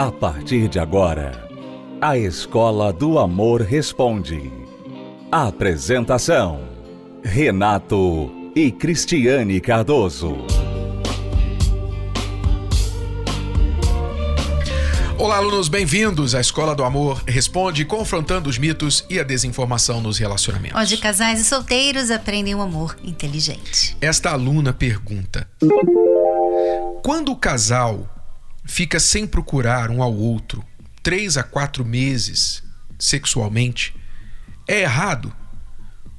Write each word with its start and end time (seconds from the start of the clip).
A 0.00 0.10
partir 0.10 0.66
de 0.66 0.78
agora, 0.78 1.46
a 2.00 2.16
Escola 2.16 2.90
do 2.90 3.18
Amor 3.18 3.60
Responde. 3.60 4.50
Apresentação: 5.30 6.62
Renato 7.22 8.32
e 8.56 8.72
Cristiane 8.72 9.60
Cardoso. 9.60 10.38
Olá, 15.18 15.36
alunos, 15.36 15.68
bem-vindos 15.68 16.34
à 16.34 16.40
Escola 16.40 16.74
do 16.74 16.82
Amor 16.82 17.22
Responde, 17.28 17.84
confrontando 17.84 18.48
os 18.48 18.56
mitos 18.56 19.04
e 19.10 19.20
a 19.20 19.22
desinformação 19.22 20.00
nos 20.00 20.16
relacionamentos. 20.16 20.80
Onde 20.80 20.96
casais 20.96 21.42
e 21.42 21.44
solteiros 21.44 22.10
aprendem 22.10 22.54
o 22.54 22.62
amor 22.62 22.96
inteligente. 23.04 23.94
Esta 24.00 24.30
aluna 24.30 24.72
pergunta: 24.72 25.46
Quando 27.02 27.32
o 27.32 27.36
casal 27.36 28.08
fica 28.70 29.00
sem 29.00 29.26
procurar 29.26 29.90
um 29.90 30.00
ao 30.00 30.14
outro 30.14 30.64
três 31.02 31.36
a 31.36 31.42
quatro 31.42 31.84
meses 31.84 32.62
sexualmente, 32.98 33.94
é 34.68 34.82
errado? 34.82 35.34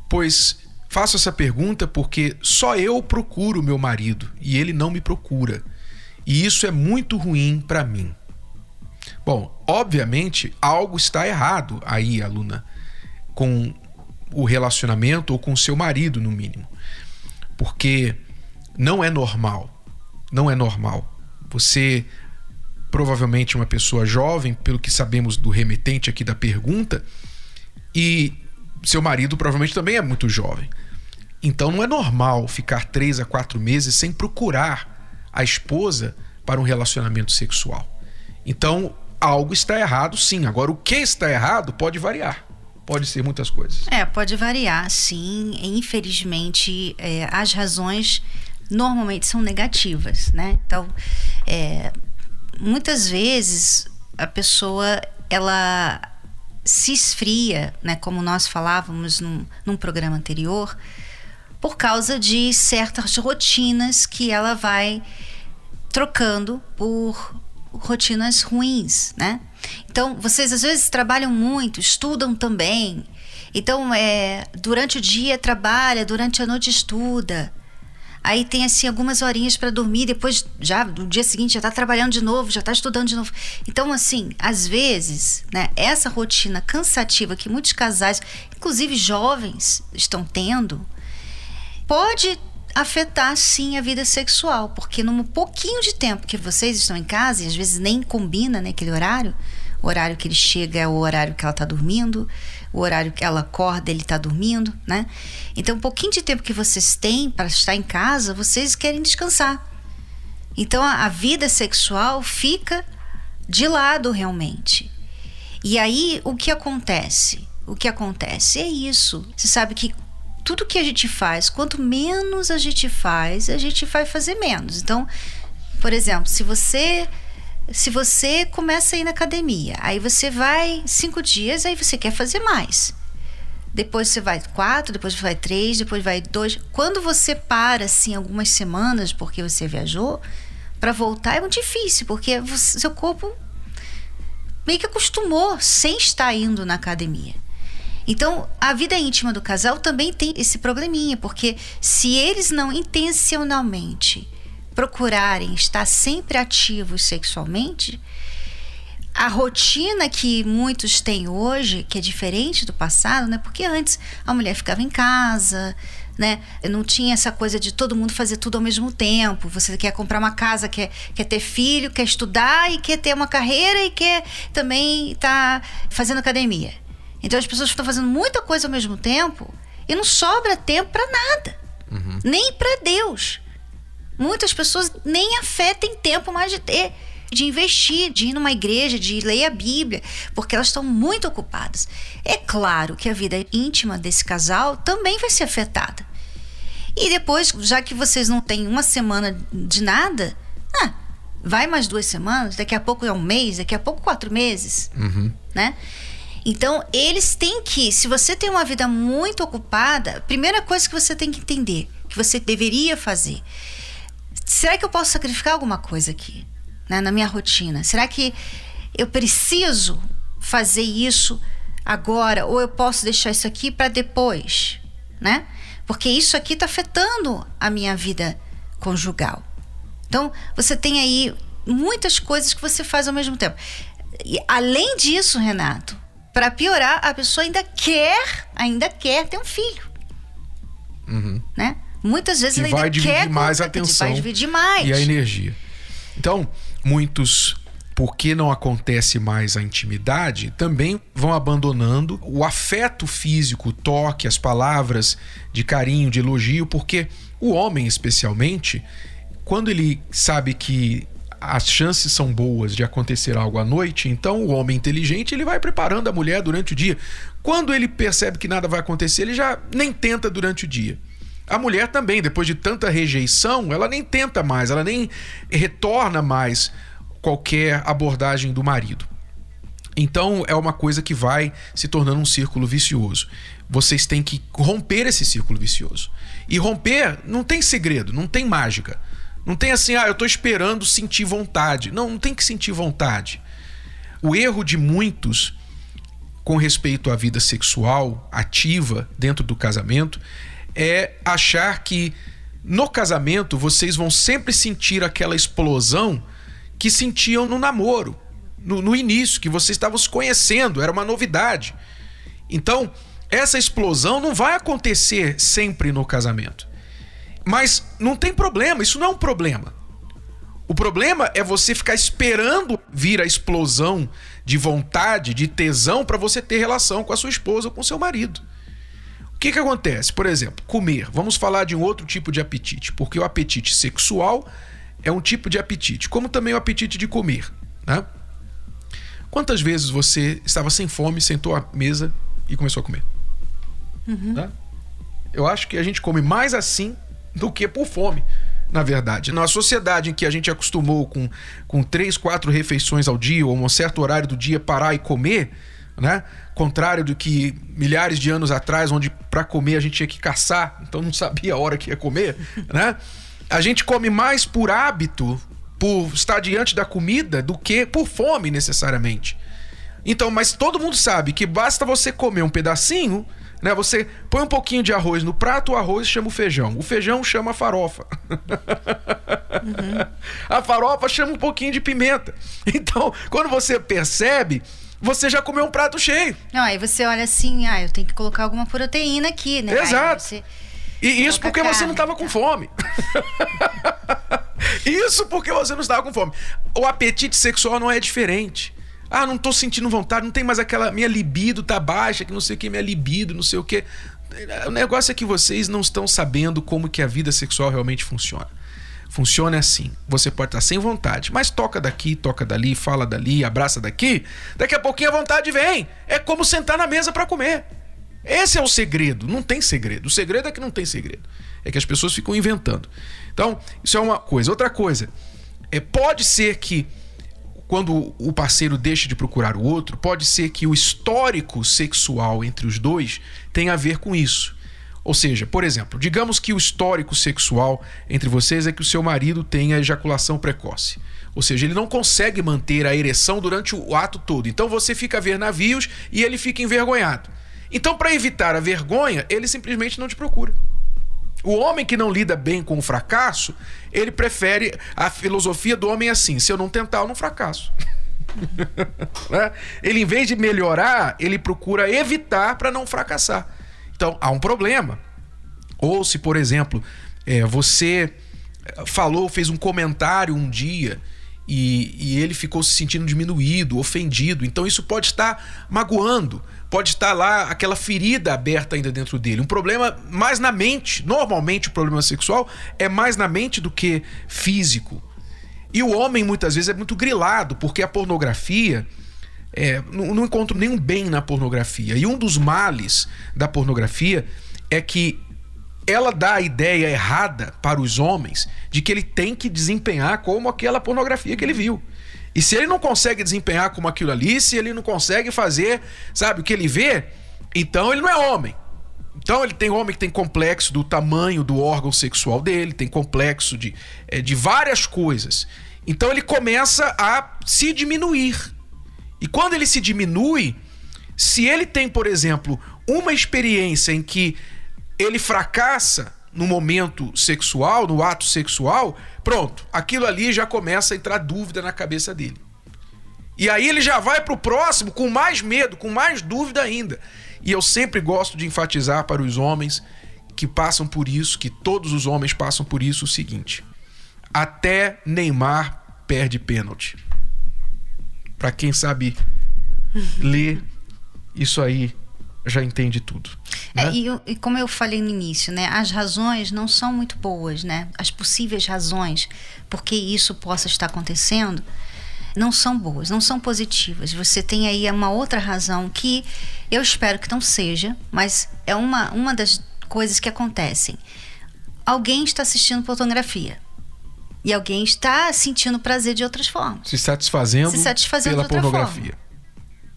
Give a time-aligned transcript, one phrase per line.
[0.09, 0.59] Pois
[0.89, 5.63] faço essa pergunta porque só eu procuro meu marido e ele não me procura.
[6.25, 8.13] E isso é muito ruim para mim.
[9.25, 12.65] Bom, obviamente algo está errado aí, aluna,
[13.33, 13.73] com
[14.33, 16.67] o relacionamento ou com seu marido, no mínimo.
[17.57, 18.13] Porque
[18.77, 19.85] não é normal.
[20.31, 21.07] Não é normal.
[21.49, 22.05] Você,
[22.91, 27.03] provavelmente uma pessoa jovem, pelo que sabemos do remetente aqui da pergunta,
[27.95, 28.33] e
[28.83, 30.70] seu marido provavelmente também é muito jovem.
[31.41, 36.63] Então não é normal ficar três a quatro meses sem procurar a esposa para um
[36.63, 37.87] relacionamento sexual.
[38.45, 40.45] Então algo está errado, sim.
[40.45, 42.45] Agora, o que está errado pode variar.
[42.85, 43.85] Pode ser muitas coisas.
[43.89, 45.53] É, pode variar, sim.
[45.61, 48.21] Infelizmente, é, as razões
[48.70, 50.57] normalmente são negativas, né?
[50.65, 50.87] Então,
[51.45, 51.93] é,
[52.62, 55.99] muitas vezes a pessoa ela
[56.63, 57.95] se esfria, né?
[57.95, 60.77] Como nós falávamos num, num programa anterior,
[61.59, 65.01] por causa de certas rotinas que ela vai
[65.91, 67.35] trocando por
[67.73, 69.41] rotinas ruins, né?
[69.89, 73.06] Então, vocês às vezes trabalham muito, estudam também.
[73.53, 77.51] Então, é, durante o dia trabalha, durante a noite estuda.
[78.23, 82.11] Aí tem assim algumas horinhas para dormir, depois já no dia seguinte já está trabalhando
[82.11, 83.31] de novo, já está estudando de novo.
[83.67, 88.21] Então assim, às vezes, né, essa rotina cansativa que muitos casais,
[88.55, 90.85] inclusive jovens, estão tendo,
[91.87, 92.39] pode
[92.75, 97.43] afetar sim a vida sexual, porque num pouquinho de tempo que vocês estão em casa,
[97.43, 99.35] e às vezes nem combina né, aquele horário,
[99.81, 102.27] o horário que ele chega é o horário que ela está dormindo,
[102.73, 105.05] o horário que ela acorda, ele está dormindo, né?
[105.55, 109.67] Então, um pouquinho de tempo que vocês têm para estar em casa, vocês querem descansar.
[110.55, 112.85] Então, a, a vida sexual fica
[113.47, 114.91] de lado realmente.
[115.63, 117.47] E aí, o que acontece?
[117.67, 119.27] O que acontece é isso.
[119.35, 119.93] Você sabe que
[120.43, 124.81] tudo que a gente faz, quanto menos a gente faz, a gente vai fazer menos.
[124.81, 125.07] Então,
[125.79, 127.07] por exemplo, se você
[127.73, 132.11] se você começa a ir na academia, aí você vai cinco dias, aí você quer
[132.11, 132.93] fazer mais.
[133.73, 136.59] Depois você vai quatro, depois vai três, depois vai dois.
[136.71, 140.19] Quando você para assim algumas semanas porque você viajou,
[140.79, 143.31] para voltar é muito difícil, porque você, seu corpo
[144.65, 147.35] meio que acostumou sem estar indo na academia.
[148.07, 154.27] Então, a vida íntima do casal também tem esse probleminha, porque se eles não intencionalmente
[154.81, 158.01] procurarem estar sempre ativos sexualmente,
[159.13, 163.37] a rotina que muitos têm hoje, que é diferente do passado, né?
[163.37, 165.75] Porque antes a mulher ficava em casa,
[166.17, 166.41] né?
[166.67, 169.47] Não tinha essa coisa de todo mundo fazer tudo ao mesmo tempo.
[169.49, 173.27] Você quer comprar uma casa, quer, quer ter filho, quer estudar e quer ter uma
[173.27, 176.73] carreira e quer também estar tá fazendo academia.
[177.21, 179.53] Então as pessoas estão fazendo muita coisa ao mesmo tempo
[179.87, 181.59] e não sobra tempo para nada,
[181.91, 182.19] uhum.
[182.23, 183.39] nem para Deus.
[184.21, 186.93] Muitas pessoas nem a fé têm tempo mais de ter,
[187.31, 190.03] de investir, de ir numa igreja, de ler a Bíblia,
[190.35, 191.87] porque elas estão muito ocupadas.
[192.23, 196.05] É claro que a vida íntima desse casal também vai ser afetada.
[196.95, 200.37] E depois, já que vocês não têm uma semana de nada,
[200.83, 200.93] ah,
[201.43, 204.91] vai mais duas semanas, daqui a pouco é um mês, daqui a pouco quatro meses,
[204.95, 205.33] uhum.
[205.55, 205.75] né?
[206.45, 210.93] Então, eles têm que, se você tem uma vida muito ocupada, a primeira coisa que
[210.93, 213.41] você tem que entender, que você deveria fazer,
[214.51, 216.45] será que eu posso sacrificar alguma coisa aqui,
[216.89, 217.83] né, na minha rotina?
[217.83, 218.33] Será que
[218.97, 220.01] eu preciso
[220.41, 221.41] fazer isso
[221.85, 224.79] agora ou eu posso deixar isso aqui para depois,
[225.21, 225.47] né?
[225.87, 228.37] Porque isso aqui está afetando a minha vida
[228.79, 229.41] conjugal.
[230.07, 231.33] Então, você tem aí
[231.65, 233.55] muitas coisas que você faz ao mesmo tempo.
[234.25, 235.97] E, além disso, Renato,
[236.33, 239.89] para piorar, a pessoa ainda quer, ainda quer ter um filho.
[241.07, 241.41] Uhum.
[241.55, 241.77] Né?
[242.03, 244.87] Muitas vezes que ainda vai dividir quer mais a atenção vai dividir mais.
[244.87, 245.55] e a energia.
[246.17, 246.47] Então,
[246.83, 247.55] muitos
[247.93, 254.37] porque não acontece mais a intimidade, também vão abandonando o afeto físico, o toque, as
[254.37, 255.17] palavras
[255.53, 257.07] de carinho, de elogio, porque
[257.39, 258.83] o homem, especialmente,
[259.44, 261.07] quando ele sabe que
[261.39, 265.59] as chances são boas de acontecer algo à noite, então o homem inteligente ele vai
[265.59, 266.98] preparando a mulher durante o dia.
[267.44, 270.98] Quando ele percebe que nada vai acontecer, ele já nem tenta durante o dia.
[271.51, 275.09] A mulher também, depois de tanta rejeição, ela nem tenta mais, ela nem
[275.50, 276.71] retorna mais
[277.21, 279.06] qualquer abordagem do marido.
[279.95, 283.27] Então é uma coisa que vai se tornando um círculo vicioso.
[283.69, 286.09] Vocês têm que romper esse círculo vicioso.
[286.48, 288.98] E romper não tem segredo, não tem mágica.
[289.45, 291.92] Não tem assim, ah, eu estou esperando sentir vontade.
[291.92, 293.42] Não, não tem que sentir vontade.
[294.21, 295.53] O erro de muitos
[296.44, 300.19] com respeito à vida sexual ativa dentro do casamento
[300.76, 302.14] é achar que
[302.64, 306.24] no casamento vocês vão sempre sentir aquela explosão
[306.78, 308.20] que sentiam no namoro,
[308.58, 311.76] no, no início, que vocês estavam se conhecendo, era uma novidade.
[312.50, 312.92] Então,
[313.30, 316.68] essa explosão não vai acontecer sempre no casamento.
[317.46, 319.74] Mas não tem problema, isso não é um problema.
[320.68, 324.10] O problema é você ficar esperando vir a explosão
[324.46, 328.00] de vontade, de tesão para você ter relação com a sua esposa ou com seu
[328.00, 328.42] marido.
[329.42, 330.14] O que, que acontece?
[330.14, 331.10] Por exemplo, comer.
[331.12, 334.48] Vamos falar de um outro tipo de apetite, porque o apetite sexual
[335.02, 337.52] é um tipo de apetite, como também o apetite de comer.
[337.88, 338.06] Né?
[339.32, 342.14] Quantas vezes você estava sem fome, sentou à mesa
[342.48, 343.02] e começou a comer?
[344.08, 344.34] Uhum.
[344.34, 344.52] Né?
[345.34, 346.96] Eu acho que a gente come mais assim
[347.36, 348.24] do que por fome,
[348.72, 349.32] na verdade.
[349.32, 351.28] Na sociedade em que a gente acostumou com,
[351.68, 355.50] com três, quatro refeições ao dia, ou um certo horário do dia parar e comer,
[356.00, 356.24] né?
[356.56, 360.82] Contrário do que milhares de anos atrás, onde para comer a gente tinha que caçar,
[360.82, 362.36] então não sabia a hora que ia comer,
[362.74, 362.96] né?
[363.50, 365.40] A gente come mais por hábito,
[365.78, 369.38] por estar diante da comida, do que por fome necessariamente.
[370.06, 373.26] Então, mas todo mundo sabe que basta você comer um pedacinho
[373.62, 373.76] né?
[373.76, 376.76] Você põe um pouquinho de arroz no prato, o arroz chama o feijão.
[376.78, 378.06] O feijão chama a farofa.
[379.62, 380.02] Uhum.
[380.50, 382.34] A farofa chama um pouquinho de pimenta.
[382.66, 384.64] Então, quando você percebe,
[385.01, 386.36] você já comeu um prato cheio.
[386.53, 389.81] Não, aí você olha assim, ah, eu tenho que colocar alguma proteína aqui, né?
[389.81, 390.21] Exato.
[390.21, 390.44] Você...
[391.01, 392.69] E isso porque carne, você não estava com fome.
[394.86, 396.31] isso porque você não estava com fome.
[396.77, 398.74] O apetite sexual não é diferente.
[399.09, 400.92] Ah, não tô sentindo vontade, não tem mais aquela.
[400.92, 403.83] Minha libido tá baixa, que não sei o que, minha libido, não sei o que.
[404.65, 408.48] O negócio é que vocês não estão sabendo como que a vida sexual realmente funciona.
[409.12, 409.92] Funciona assim.
[410.08, 414.24] Você pode estar sem vontade, mas toca daqui, toca dali, fala dali, abraça daqui.
[414.56, 415.86] Daqui a pouquinho a vontade vem.
[416.08, 417.66] É como sentar na mesa para comer.
[418.24, 419.28] Esse é o segredo.
[419.28, 420.06] Não tem segredo.
[420.06, 421.28] O segredo é que não tem segredo.
[421.66, 422.88] É que as pessoas ficam inventando.
[423.34, 424.50] Então, isso é uma coisa.
[424.50, 425.10] Outra coisa,
[425.69, 426.88] é, pode ser que
[427.68, 432.66] quando o parceiro deixa de procurar o outro, pode ser que o histórico sexual entre
[432.66, 433.19] os dois
[433.52, 434.56] tenha a ver com isso.
[435.03, 439.01] Ou seja, por exemplo, digamos que o histórico sexual entre vocês é que o seu
[439.01, 441.00] marido tenha ejaculação precoce.
[441.33, 444.48] Ou seja, ele não consegue manter a ereção durante o ato todo.
[444.48, 447.30] Então você fica a ver navios e ele fica envergonhado.
[447.71, 450.53] Então, para evitar a vergonha, ele simplesmente não te procura.
[451.44, 453.56] O homem que não lida bem com o fracasso,
[453.92, 454.77] ele prefere.
[454.95, 457.71] A filosofia do homem é assim: se eu não tentar, eu não fracasso.
[459.30, 459.51] né?
[459.81, 463.48] Ele, em vez de melhorar, ele procura evitar para não fracassar.
[464.01, 464.98] Então, há um problema.
[465.77, 466.83] Ou se, por exemplo,
[467.24, 468.12] é, você
[468.88, 471.00] falou, fez um comentário um dia
[471.48, 474.43] e, e ele ficou se sentindo diminuído, ofendido.
[474.43, 479.41] Então, isso pode estar magoando pode estar lá aquela ferida aberta ainda dentro dele.
[479.41, 481.05] Um problema mais na mente.
[481.05, 482.48] Normalmente o problema sexual
[482.79, 485.03] é mais na mente do que físico.
[485.74, 488.88] E o homem muitas vezes é muito grilado, porque a pornografia.
[489.53, 491.96] É, não, não encontro nenhum bem na pornografia.
[491.98, 494.25] E um dos males da pornografia
[494.70, 495.20] é que
[495.86, 500.48] ela dá a ideia errada para os homens de que ele tem que desempenhar como
[500.48, 501.81] aquela pornografia que ele viu.
[502.34, 505.81] E se ele não consegue desempenhar como aquilo ali, se ele não consegue fazer,
[506.13, 507.05] sabe, o que ele vê,
[507.53, 508.55] então ele não é homem.
[509.17, 513.58] Então ele tem homem que tem complexo do tamanho do órgão sexual dele, tem complexo
[513.58, 513.75] de,
[514.08, 515.46] é, de várias coisas.
[515.86, 518.38] Então ele começa a se diminuir.
[519.22, 520.56] E quando ele se diminui,
[521.16, 522.60] se ele tem, por exemplo,
[522.90, 524.36] uma experiência em que
[524.98, 531.20] ele fracassa no momento sexual, no ato sexual, pronto, aquilo ali já começa a entrar
[531.20, 532.38] dúvida na cabeça dele.
[533.38, 537.00] E aí ele já vai para o próximo com mais medo, com mais dúvida ainda.
[537.44, 539.84] E eu sempre gosto de enfatizar para os homens
[540.36, 543.63] que passam por isso, que todos os homens passam por isso, o seguinte:
[544.34, 546.98] até Neymar perde pênalti.
[548.41, 549.15] Para quem sabe
[550.17, 550.63] ler
[551.36, 551.95] isso aí
[552.43, 553.29] já entende tudo.
[553.75, 553.91] É, né?
[553.93, 557.88] e, e como eu falei no início, né, as razões não são muito boas, né?
[558.00, 559.29] As possíveis razões
[559.69, 561.62] por que isso possa estar acontecendo
[562.36, 564.12] não são boas, não são positivas.
[564.12, 566.25] Você tem aí uma outra razão que
[566.71, 570.98] eu espero que não seja, mas é uma, uma das coisas que acontecem.
[571.86, 573.60] Alguém está assistindo pornografia
[574.43, 576.88] e alguém está sentindo prazer de outras formas.
[576.89, 579.13] Se satisfazendo, Se satisfazendo pela pornografia.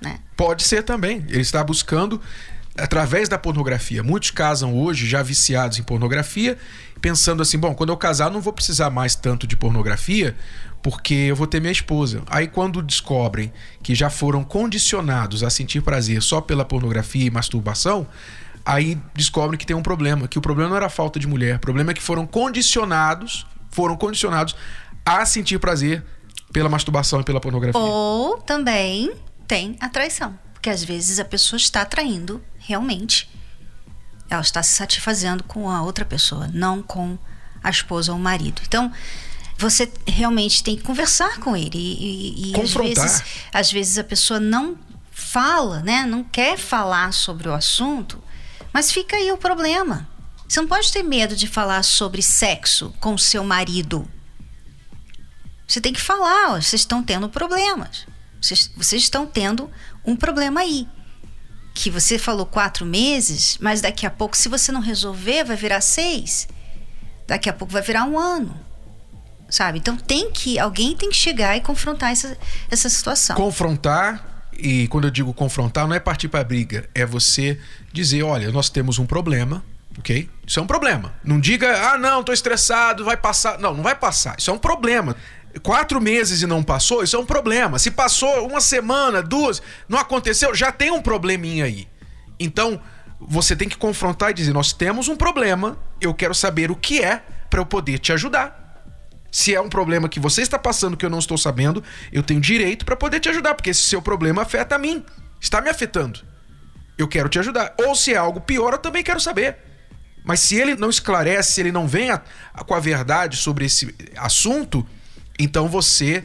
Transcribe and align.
Né? 0.01 0.19
Pode 0.37 0.63
ser 0.63 0.83
também. 0.83 1.25
Ele 1.29 1.41
está 1.41 1.65
buscando 1.65 2.21
através 2.77 3.29
da 3.29 3.39
pornografia. 3.39 4.03
Muitos 4.03 4.31
casam 4.31 4.75
hoje 4.75 5.07
já 5.07 5.23
viciados 5.23 5.79
em 5.79 5.83
pornografia, 5.83 6.59
pensando 7.01 7.43
assim: 7.43 7.59
bom, 7.59 7.75
quando 7.75 7.91
eu 7.91 7.97
casar, 7.97 8.31
não 8.31 8.41
vou 8.41 8.53
precisar 8.53 8.91
mais 8.91 9.15
tanto 9.15 9.47
de 9.47 9.57
pornografia, 9.57 10.37
porque 10.83 11.15
eu 11.15 11.37
vou 11.37 11.47
ter 11.47 11.61
minha 11.61 11.73
esposa. 11.73 12.23
Aí, 12.27 12.47
quando 12.47 12.83
descobrem 12.83 13.53
que 13.83 13.95
já 13.95 14.11
foram 14.11 14.45
condicionados 14.45 15.43
a 15.43 15.51
sentir 15.51 15.81
prazer 15.81 16.23
só 16.23 16.41
pela 16.41 16.65
pornografia 16.65 17.27
e 17.27 17.31
masturbação, 17.31 18.07
aí 18.65 18.99
descobrem 19.15 19.59
que 19.59 19.67
tem 19.67 19.77
um 19.77 19.83
problema, 19.83 20.29
que 20.29 20.39
o 20.39 20.43
problema 20.43 20.71
não 20.71 20.77
era 20.77 20.87
a 20.87 20.91
falta 20.91 21.19
de 21.19 21.27
mulher, 21.27 21.57
o 21.57 21.61
problema 21.61 21.93
é 21.93 21.95
que 21.95 22.03
foram 22.03 22.27
condicionados, 22.27 23.47
foram 23.75 23.97
condicionados 23.97 24.55
a 25.05 25.27
sentir 25.27 25.59
prazer 25.59 26.03
pela 26.53 26.69
masturbação 26.69 27.21
e 27.21 27.25
pela 27.25 27.41
pornografia. 27.41 27.81
Ou 27.81 28.39
também 28.39 29.13
tem 29.47 29.77
a 29.81 29.89
traição. 29.89 30.39
Porque 30.53 30.71
às 30.71 30.83
vezes 30.83 31.19
a 31.19 31.25
pessoa 31.25 31.59
está 31.59 31.85
traindo 31.85 32.41
realmente. 32.59 33.29
Ela 34.31 34.41
está 34.41 34.63
se 34.63 34.73
satisfazendo 34.73 35.43
com 35.45 35.69
a 35.69 35.83
outra 35.83 36.05
pessoa, 36.05 36.49
não 36.55 36.81
com 36.81 37.19
a 37.63 37.69
esposa 37.69 38.13
ou 38.13 38.19
o 38.19 38.21
marido. 38.21 38.63
Então, 38.67 38.91
você 39.59 39.93
realmente 40.07 40.63
tem 40.63 40.77
que 40.77 40.83
conversar 40.83 41.39
com 41.41 41.57
ele. 41.57 41.77
E, 41.77 42.51
e 42.51 42.55
às, 42.55 42.61
Confrontar. 42.61 43.05
vezes, 43.05 43.23
às 43.53 43.73
vezes 43.73 43.99
a 43.99 44.05
pessoa 44.05 44.39
não 44.39 44.79
fala, 45.11 45.81
né? 45.81 46.07
Não 46.07 46.23
quer 46.23 46.57
falar 46.57 47.13
sobre 47.13 47.49
o 47.49 47.53
assunto, 47.53 48.23
mas 48.73 48.93
fica 48.93 49.17
aí 49.17 49.31
o 49.33 49.37
problema. 49.37 50.09
Você 50.49 50.61
não 50.61 50.69
pode 50.69 50.93
ter 50.93 51.03
medo 51.03 51.35
de 51.35 51.47
falar 51.47 51.83
sobre 51.83 52.23
sexo 52.23 52.95
com 53.01 53.17
seu 53.17 53.43
marido. 53.45 54.09
Você 55.67 55.81
tem 55.81 55.93
que 55.93 56.01
falar, 56.01 56.51
ó, 56.51 56.61
vocês 56.61 56.83
estão 56.83 57.03
tendo 57.03 57.29
problemas. 57.29 58.07
Vocês, 58.41 58.71
vocês 58.77 59.03
estão 59.03 59.27
tendo 59.27 59.71
um 60.05 60.15
problema 60.15 60.61
aí. 60.61 60.87
Que 61.75 61.91
você 61.91 62.19
falou 62.19 62.47
quatro 62.47 62.85
meses, 62.87 63.59
mas 63.61 63.81
daqui 63.81 64.07
a 64.07 64.11
pouco, 64.11 64.37
se 64.37 64.49
você 64.49 64.71
não 64.71 64.81
resolver, 64.81 65.45
vai 65.45 65.57
virar 65.57 65.81
seis. 65.81 66.47
Daqui 67.27 67.49
a 67.49 67.53
pouco 67.53 67.73
vai 67.73 67.83
virar 67.83 68.05
um 68.05 68.19
ano. 68.19 68.55
Sabe? 69.49 69.79
Então 69.79 69.97
tem 69.97 70.31
que. 70.31 70.59
Alguém 70.59 70.95
tem 70.95 71.09
que 71.11 71.17
chegar 71.17 71.57
e 71.57 71.61
confrontar 71.61 72.13
essa, 72.13 72.37
essa 72.71 72.89
situação. 72.89 73.37
confrontar 73.37 74.35
e 74.57 74.87
quando 74.89 75.05
eu 75.05 75.11
digo 75.11 75.35
confrontar 75.35 75.87
não 75.87 75.95
é 75.95 76.01
partir 76.01 76.29
para 76.29 76.45
briga, 76.45 76.89
é 76.95 77.05
você 77.05 77.59
dizer, 77.93 78.23
olha, 78.23 78.51
nós 78.53 78.69
temos 78.71 78.99
um 78.99 79.07
problema, 79.07 79.65
ok? 79.99 80.29
Isso 80.47 80.61
é 80.61 80.63
um 80.63 80.67
problema. 80.67 81.15
Não 81.23 81.41
diga, 81.41 81.91
ah, 81.91 81.99
não, 81.99 82.23
tô 82.23 82.33
estressado, 82.33 83.05
vai 83.05 83.17
passar. 83.17 83.59
Não, 83.59 83.75
não 83.75 83.83
vai 83.83 83.95
passar. 83.95 84.37
Isso 84.39 84.51
é 84.51 84.55
um 84.55 84.59
problema. 84.59 85.17
Quatro 85.63 86.01
meses 86.01 86.43
e 86.43 86.47
não 86.47 86.63
passou, 86.63 87.03
isso 87.03 87.15
é 87.15 87.19
um 87.19 87.25
problema. 87.25 87.79
Se 87.79 87.91
passou 87.91 88.47
uma 88.47 88.61
semana, 88.61 89.23
duas, 89.23 89.63
não 89.89 89.99
aconteceu, 89.99 90.55
já 90.55 90.73
tem 90.73 90.91
um 90.91 91.01
probleminha 91.01 91.65
aí. 91.65 91.87
Então, 92.41 92.81
você 93.21 93.55
tem 93.55 93.69
que 93.69 93.77
confrontar 93.77 94.31
e 94.31 94.35
dizer: 94.35 94.53
nós 94.53 94.73
temos 94.73 95.09
um 95.09 95.17
problema, 95.17 95.79
eu 96.01 96.13
quero 96.13 96.35
saber 96.35 96.71
o 96.71 96.77
que 96.77 97.01
é 97.01 97.23
para 97.49 97.61
eu 97.61 97.67
poder 97.67 97.99
te 97.99 98.13
ajudar. 98.13 98.63
Se 99.31 99.55
é 99.55 99.61
um 99.61 99.69
problema 99.69 100.09
que 100.09 100.21
você 100.21 100.43
está 100.43 100.59
passando 100.59 100.97
que 100.97 101.05
eu 101.05 101.11
não 101.11 101.19
estou 101.19 101.37
sabendo, 101.37 101.83
eu 102.13 102.23
tenho 102.23 102.41
direito 102.41 102.85
para 102.85 102.97
poder 102.97 103.19
te 103.21 103.29
ajudar, 103.29 103.55
porque 103.55 103.71
esse 103.71 103.83
seu 103.83 104.01
problema 104.01 104.43
afeta 104.43 104.77
a 104.77 104.79
mim, 104.79 105.05
está 105.41 105.61
me 105.61 105.69
afetando. 105.69 106.21
Eu 106.97 107.09
quero 107.09 107.29
te 107.29 107.39
ajudar. 107.39 107.75
Ou 107.79 107.95
se 107.95 108.13
é 108.13 108.17
algo 108.17 108.41
pior, 108.41 108.75
eu 108.75 108.79
também 108.79 109.03
quero 109.03 109.19
saber. 109.21 109.57
Mas 110.25 110.41
se 110.41 110.57
ele 110.57 110.75
não 110.75 110.89
esclarece, 110.91 111.53
se 111.53 111.61
ele 111.61 111.71
não 111.71 111.87
vem 111.87 112.11
a- 112.11 112.21
a- 112.53 112.65
com 112.65 112.75
a 112.75 112.81
verdade 112.81 113.37
sobre 113.37 113.67
esse 113.67 113.95
assunto, 114.17 114.85
então 115.39 115.69
você 115.69 116.25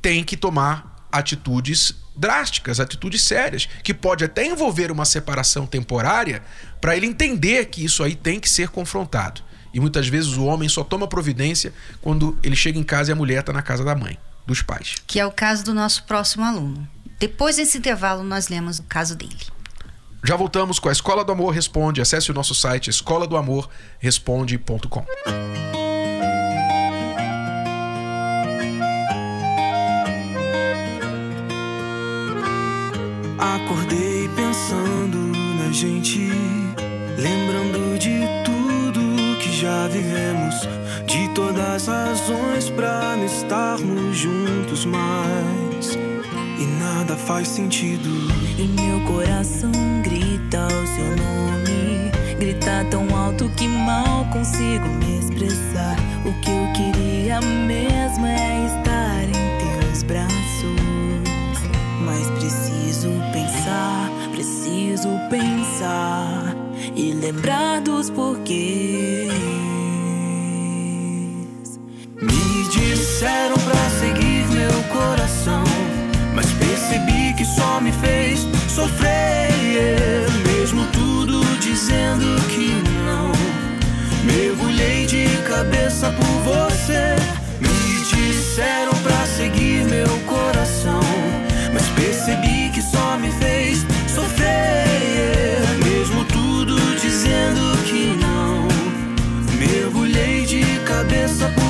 tem 0.00 0.24
que 0.24 0.36
tomar 0.36 1.06
atitudes 1.12 1.94
drásticas, 2.16 2.80
atitudes 2.80 3.22
sérias, 3.22 3.68
que 3.84 3.92
pode 3.94 4.24
até 4.24 4.44
envolver 4.46 4.90
uma 4.90 5.04
separação 5.04 5.66
temporária, 5.66 6.42
para 6.80 6.96
ele 6.96 7.06
entender 7.06 7.66
que 7.66 7.84
isso 7.84 8.02
aí 8.02 8.14
tem 8.16 8.40
que 8.40 8.48
ser 8.48 8.68
confrontado. 8.70 9.42
E 9.72 9.78
muitas 9.78 10.08
vezes 10.08 10.36
o 10.36 10.44
homem 10.44 10.68
só 10.68 10.82
toma 10.82 11.06
providência 11.06 11.72
quando 12.00 12.36
ele 12.42 12.56
chega 12.56 12.78
em 12.78 12.82
casa 12.82 13.10
e 13.10 13.12
a 13.12 13.16
mulher 13.16 13.40
está 13.40 13.52
na 13.52 13.62
casa 13.62 13.84
da 13.84 13.94
mãe, 13.94 14.18
dos 14.46 14.62
pais. 14.62 14.94
Que 15.06 15.20
é 15.20 15.26
o 15.26 15.30
caso 15.30 15.62
do 15.64 15.74
nosso 15.74 16.04
próximo 16.04 16.44
aluno. 16.44 16.88
Depois 17.20 17.56
desse 17.56 17.76
intervalo, 17.78 18.22
nós 18.24 18.48
lemos 18.48 18.78
o 18.78 18.84
caso 18.84 19.14
dele. 19.14 19.36
Já 20.24 20.36
voltamos 20.36 20.78
com 20.78 20.88
a 20.88 20.92
Escola 20.92 21.24
do 21.24 21.32
Amor 21.32 21.50
Responde. 21.54 22.00
Acesse 22.00 22.30
o 22.30 22.34
nosso 22.34 22.54
site 22.54 22.90
escola 22.90 23.26
do 23.26 23.36
amor 23.36 23.68
responde.com. 23.98 25.04
Acordei 33.38 34.28
pensando 34.34 35.18
na 35.62 35.72
gente, 35.72 36.30
lembrando 37.16 37.98
de 37.98 38.20
tudo 38.44 39.38
que 39.38 39.52
já 39.52 39.86
vivemos, 39.86 40.54
de 41.06 41.28
todas 41.34 41.88
as 41.88 42.20
razões 42.20 42.70
pra 42.70 43.16
não 43.16 43.24
estarmos 43.24 44.16
juntos 44.16 44.84
mais. 44.84 45.96
E 46.58 46.66
nada 46.80 47.16
faz 47.16 47.48
sentido. 47.48 48.47
E 48.58 48.66
meu 48.66 49.00
coração 49.02 49.70
grita 50.02 50.66
o 50.66 50.86
seu 50.88 51.06
nome. 51.16 52.10
Grita 52.40 52.84
tão 52.90 53.06
alto 53.16 53.48
que 53.50 53.68
mal 53.68 54.24
consigo 54.32 54.88
me 54.88 55.20
expressar. 55.20 55.96
O 56.26 56.32
que 56.40 56.50
eu 56.50 56.72
queria 56.72 57.40
mesmo 57.40 58.26
é 58.26 58.66
estar 58.66 59.22
em 59.28 59.82
teus 59.84 60.02
braços. 60.02 60.34
Mas 62.04 62.28
preciso 62.30 63.10
pensar, 63.32 64.10
preciso 64.32 65.08
pensar 65.30 66.56
e 66.96 67.12
lembrar 67.12 67.80
dos 67.82 68.10
porquês. 68.10 69.30
Me 72.20 72.68
disseram 72.72 73.54
pra 73.54 73.90
seguir 74.00 74.48
meu 74.48 74.82
coração, 74.92 75.62
mas 76.34 76.50
percebi 76.54 77.34
que 77.36 77.44
só 77.44 77.80
me 77.80 77.92
fez 77.92 78.17
sofrer. 78.78 80.24
Mesmo 80.46 80.86
tudo 80.92 81.40
dizendo 81.58 82.26
que 82.48 82.68
não, 82.94 83.32
mergulhei 84.24 85.04
de 85.04 85.26
cabeça 85.48 86.12
por 86.12 86.36
você. 86.48 87.16
Me 87.60 88.04
disseram 88.04 88.92
pra 89.02 89.26
seguir 89.26 89.84
meu 89.84 90.08
coração, 90.26 91.00
mas 91.72 91.86
percebi 92.00 92.70
que 92.72 92.80
só 92.80 93.16
me 93.18 93.32
fez 93.32 93.84
sofrer. 94.14 95.58
Mesmo 95.84 96.24
tudo 96.26 96.76
dizendo 97.00 97.62
que 97.84 98.16
não. 98.24 98.68
Mergulhei 99.58 100.44
de 100.46 100.62
cabeça 100.84 101.48
por 101.56 101.67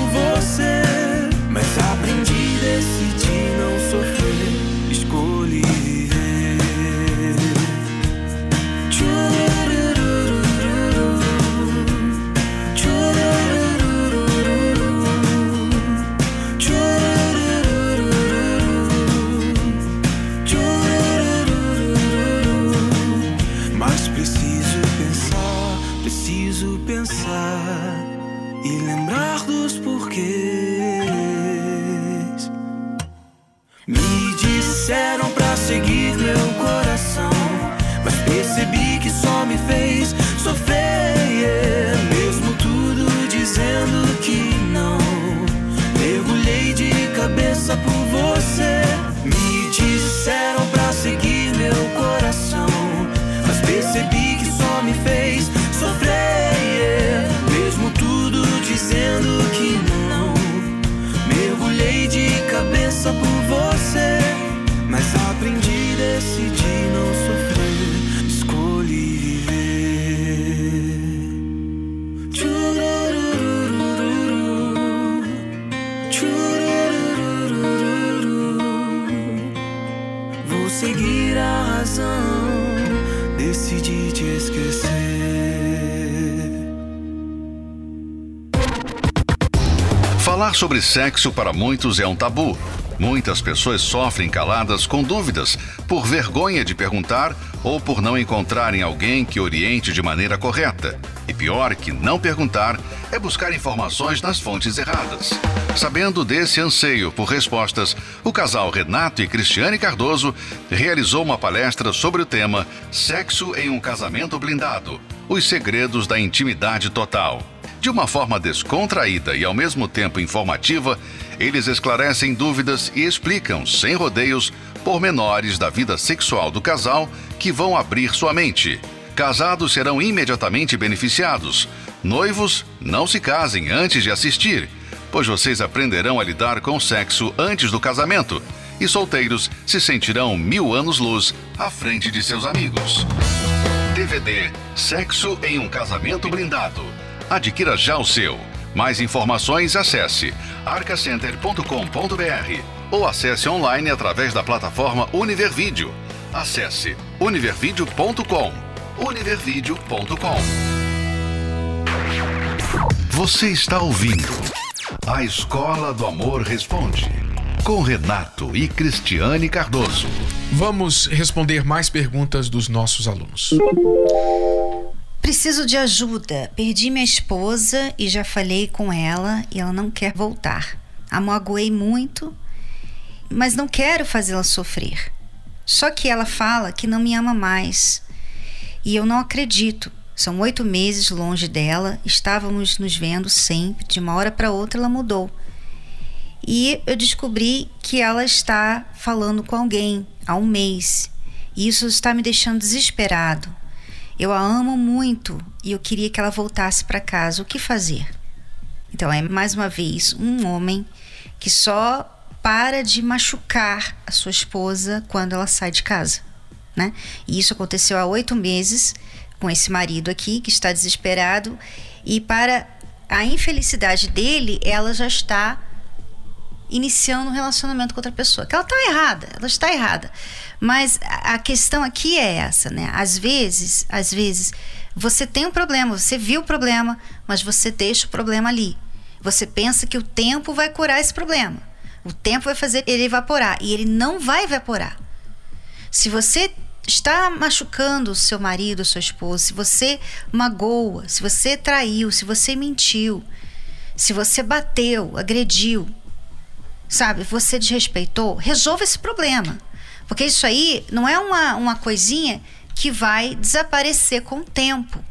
sobre 90.58 90.82
sexo 90.82 91.30
para 91.30 91.52
muitos 91.52 92.00
é 92.00 92.06
um 92.08 92.16
tabu. 92.16 92.58
Muitas 92.98 93.40
pessoas 93.40 93.80
sofrem 93.80 94.28
caladas 94.28 94.88
com 94.88 95.04
dúvidas, 95.04 95.56
por 95.86 96.04
vergonha 96.04 96.64
de 96.64 96.74
perguntar 96.74 97.32
ou 97.62 97.80
por 97.80 98.02
não 98.02 98.18
encontrarem 98.18 98.82
alguém 98.82 99.24
que 99.24 99.38
oriente 99.38 99.92
de 99.92 100.02
maneira 100.02 100.36
correta. 100.36 100.98
E 101.28 101.32
pior 101.32 101.76
que 101.76 101.92
não 101.92 102.18
perguntar 102.18 102.76
é 103.12 103.20
buscar 103.20 103.52
informações 103.52 104.20
nas 104.20 104.40
fontes 104.40 104.78
erradas. 104.78 105.30
Sabendo 105.76 106.24
desse 106.24 106.60
anseio 106.60 107.12
por 107.12 107.26
respostas, 107.26 107.96
o 108.24 108.32
casal 108.32 108.68
Renato 108.68 109.22
e 109.22 109.28
Cristiane 109.28 109.78
Cardoso 109.78 110.34
realizou 110.68 111.22
uma 111.22 111.38
palestra 111.38 111.92
sobre 111.92 112.20
o 112.20 112.26
tema 112.26 112.66
Sexo 112.90 113.54
em 113.54 113.70
um 113.70 113.78
casamento 113.78 114.36
blindado: 114.40 115.00
Os 115.28 115.48
segredos 115.48 116.08
da 116.08 116.18
intimidade 116.18 116.90
total. 116.90 117.46
De 117.80 117.88
uma 117.88 118.06
forma 118.06 118.40
descontraída 118.40 119.36
e 119.36 119.44
ao 119.44 119.54
mesmo 119.54 119.86
tempo 119.86 120.18
informativa, 120.18 120.98
eles 121.38 121.68
esclarecem 121.68 122.34
dúvidas 122.34 122.90
e 122.94 123.04
explicam, 123.04 123.64
sem 123.64 123.94
rodeios, 123.94 124.52
pormenores 124.84 125.58
da 125.58 125.70
vida 125.70 125.96
sexual 125.96 126.50
do 126.50 126.60
casal 126.60 127.08
que 127.38 127.52
vão 127.52 127.76
abrir 127.76 128.14
sua 128.14 128.32
mente. 128.32 128.80
Casados 129.14 129.72
serão 129.72 130.02
imediatamente 130.02 130.76
beneficiados. 130.76 131.68
Noivos, 132.02 132.64
não 132.80 133.06
se 133.06 133.20
casem 133.20 133.70
antes 133.70 134.02
de 134.02 134.10
assistir, 134.10 134.68
pois 135.10 135.26
vocês 135.26 135.60
aprenderão 135.60 136.18
a 136.18 136.24
lidar 136.24 136.60
com 136.60 136.76
o 136.76 136.80
sexo 136.80 137.32
antes 137.38 137.70
do 137.70 137.80
casamento. 137.80 138.42
E 138.80 138.86
solteiros 138.86 139.50
se 139.66 139.80
sentirão 139.80 140.36
mil 140.36 140.72
anos-luz 140.72 141.34
à 141.58 141.68
frente 141.68 142.10
de 142.10 142.22
seus 142.22 142.44
amigos. 142.44 143.04
DVD 143.94 144.52
Sexo 144.76 145.36
em 145.42 145.58
um 145.58 145.68
Casamento 145.68 146.28
Blindado. 146.28 146.84
Adquira 147.28 147.76
já 147.76 147.98
o 147.98 148.04
seu. 148.04 148.38
Mais 148.74 149.00
informações 149.00 149.76
acesse 149.76 150.32
arcacenter.com.br 150.64 152.62
ou 152.90 153.06
acesse 153.06 153.48
online 153.48 153.90
através 153.90 154.32
da 154.32 154.42
plataforma 154.42 155.08
Univervídeo. 155.12 155.92
Acesse 156.32 156.96
univervideo.com. 157.20 158.52
univervideo.com. 158.98 160.36
Você 163.10 163.50
está 163.50 163.80
ouvindo 163.80 164.28
A 165.06 165.24
Escola 165.24 165.92
do 165.92 166.06
Amor 166.06 166.42
Responde 166.42 167.28
com 167.64 167.82
Renato 167.82 168.56
e 168.56 168.66
Cristiane 168.66 169.46
Cardoso. 169.48 170.06
Vamos 170.52 171.06
responder 171.06 171.64
mais 171.64 171.90
perguntas 171.90 172.48
dos 172.48 172.66
nossos 172.68 173.06
alunos. 173.06 173.52
Preciso 175.28 175.66
de 175.66 175.76
ajuda. 175.76 176.50
Perdi 176.56 176.88
minha 176.88 177.04
esposa 177.04 177.92
e 177.98 178.08
já 178.08 178.24
falei 178.24 178.66
com 178.66 178.90
ela 178.90 179.44
e 179.50 179.60
ela 179.60 179.74
não 179.74 179.90
quer 179.90 180.14
voltar. 180.14 180.78
A 181.10 181.20
magoei 181.20 181.70
muito, 181.70 182.34
mas 183.28 183.54
não 183.54 183.68
quero 183.68 184.06
fazê-la 184.06 184.42
sofrer. 184.42 185.12
Só 185.66 185.90
que 185.90 186.08
ela 186.08 186.24
fala 186.24 186.72
que 186.72 186.86
não 186.86 186.98
me 186.98 187.14
ama 187.14 187.34
mais. 187.34 188.02
E 188.82 188.96
eu 188.96 189.04
não 189.04 189.18
acredito. 189.18 189.92
São 190.16 190.40
oito 190.40 190.64
meses 190.64 191.10
longe 191.10 191.46
dela, 191.46 192.00
estávamos 192.06 192.78
nos 192.78 192.96
vendo 192.96 193.28
sempre, 193.28 193.86
de 193.86 194.00
uma 194.00 194.14
hora 194.14 194.32
para 194.32 194.50
outra 194.50 194.80
ela 194.80 194.88
mudou. 194.88 195.30
E 196.42 196.80
eu 196.86 196.96
descobri 196.96 197.70
que 197.82 198.00
ela 198.00 198.24
está 198.24 198.86
falando 198.94 199.44
com 199.44 199.56
alguém 199.56 200.06
há 200.26 200.34
um 200.34 200.46
mês. 200.46 201.10
E 201.54 201.68
isso 201.68 201.86
está 201.86 202.14
me 202.14 202.22
deixando 202.22 202.60
desesperado. 202.60 203.57
Eu 204.18 204.32
a 204.32 204.38
amo 204.38 204.76
muito 204.76 205.40
e 205.62 205.72
eu 205.72 205.78
queria 205.78 206.10
que 206.10 206.18
ela 206.18 206.30
voltasse 206.30 206.84
para 206.84 207.00
casa. 207.00 207.40
O 207.40 207.44
que 207.44 207.58
fazer? 207.58 208.08
Então, 208.92 209.12
é 209.12 209.22
mais 209.22 209.54
uma 209.54 209.68
vez 209.68 210.12
um 210.14 210.46
homem 210.46 210.84
que 211.38 211.48
só 211.48 212.02
para 212.42 212.82
de 212.82 213.00
machucar 213.02 213.96
a 214.06 214.10
sua 214.10 214.30
esposa 214.30 215.04
quando 215.08 215.34
ela 215.34 215.46
sai 215.46 215.70
de 215.70 215.82
casa, 215.82 216.20
né? 216.74 216.92
E 217.26 217.38
isso 217.38 217.52
aconteceu 217.52 217.98
há 217.98 218.06
oito 218.06 218.34
meses 218.34 218.94
com 219.38 219.48
esse 219.50 219.70
marido 219.70 220.10
aqui 220.10 220.40
que 220.40 220.50
está 220.50 220.72
desesperado 220.72 221.58
e 222.04 222.20
para 222.20 222.66
a 223.08 223.24
infelicidade 223.24 224.08
dele, 224.08 224.60
ela 224.64 224.92
já 224.92 225.06
está 225.06 225.60
iniciando 226.68 227.30
um 227.30 227.32
relacionamento 227.32 227.94
com 227.94 227.98
outra 227.98 228.12
pessoa. 228.12 228.46
Que 228.46 228.54
ela 228.54 228.64
está 228.64 228.76
errada, 228.90 229.28
ela 229.34 229.46
está 229.46 229.72
errada. 229.72 230.10
Mas 230.60 230.98
a 231.02 231.38
questão 231.38 231.84
aqui 231.84 232.18
é 232.18 232.34
essa, 232.34 232.70
né? 232.70 232.90
Às 232.92 233.16
vezes, 233.16 233.86
às 233.88 234.12
vezes, 234.12 234.52
você 234.94 235.26
tem 235.26 235.46
um 235.46 235.52
problema, 235.52 235.96
você 235.96 236.18
viu 236.18 236.40
o 236.40 236.44
problema, 236.44 236.98
mas 237.26 237.42
você 237.42 237.70
deixa 237.70 238.06
o 238.06 238.10
problema 238.10 238.48
ali. 238.48 238.76
Você 239.20 239.46
pensa 239.46 239.86
que 239.86 239.98
o 239.98 240.02
tempo 240.02 240.52
vai 240.52 240.68
curar 240.70 241.00
esse 241.00 241.14
problema. 241.14 241.62
O 242.04 242.12
tempo 242.12 242.46
vai 242.46 242.54
fazer 242.54 242.84
ele 242.86 243.04
evaporar 243.04 243.58
e 243.60 243.72
ele 243.72 243.84
não 243.84 244.18
vai 244.18 244.44
evaporar. 244.44 244.98
Se 245.90 246.08
você 246.08 246.50
está 246.86 247.30
machucando 247.30 248.10
o 248.10 248.14
seu 248.14 248.38
marido, 248.38 248.84
sua 248.84 248.98
esposa, 248.98 249.44
se 249.44 249.52
você 249.52 250.00
magoa, 250.32 251.08
se 251.08 251.22
você 251.22 251.56
traiu, 251.56 252.10
se 252.10 252.24
você 252.24 252.56
mentiu, 252.56 253.22
se 253.94 254.12
você 254.12 254.42
bateu, 254.42 255.16
agrediu, 255.16 255.88
sabe, 256.88 257.24
você 257.24 257.58
desrespeitou, 257.58 258.36
resolva 258.36 258.84
esse 258.84 258.98
problema. 258.98 259.58
Porque 260.08 260.24
isso 260.24 260.46
aí 260.46 260.84
não 260.90 261.06
é 261.06 261.18
uma, 261.18 261.54
uma 261.54 261.76
coisinha 261.76 262.42
que 262.74 262.90
vai 262.90 263.34
desaparecer 263.34 264.22
com 264.22 264.40
o 264.40 264.44
tempo. 264.44 265.04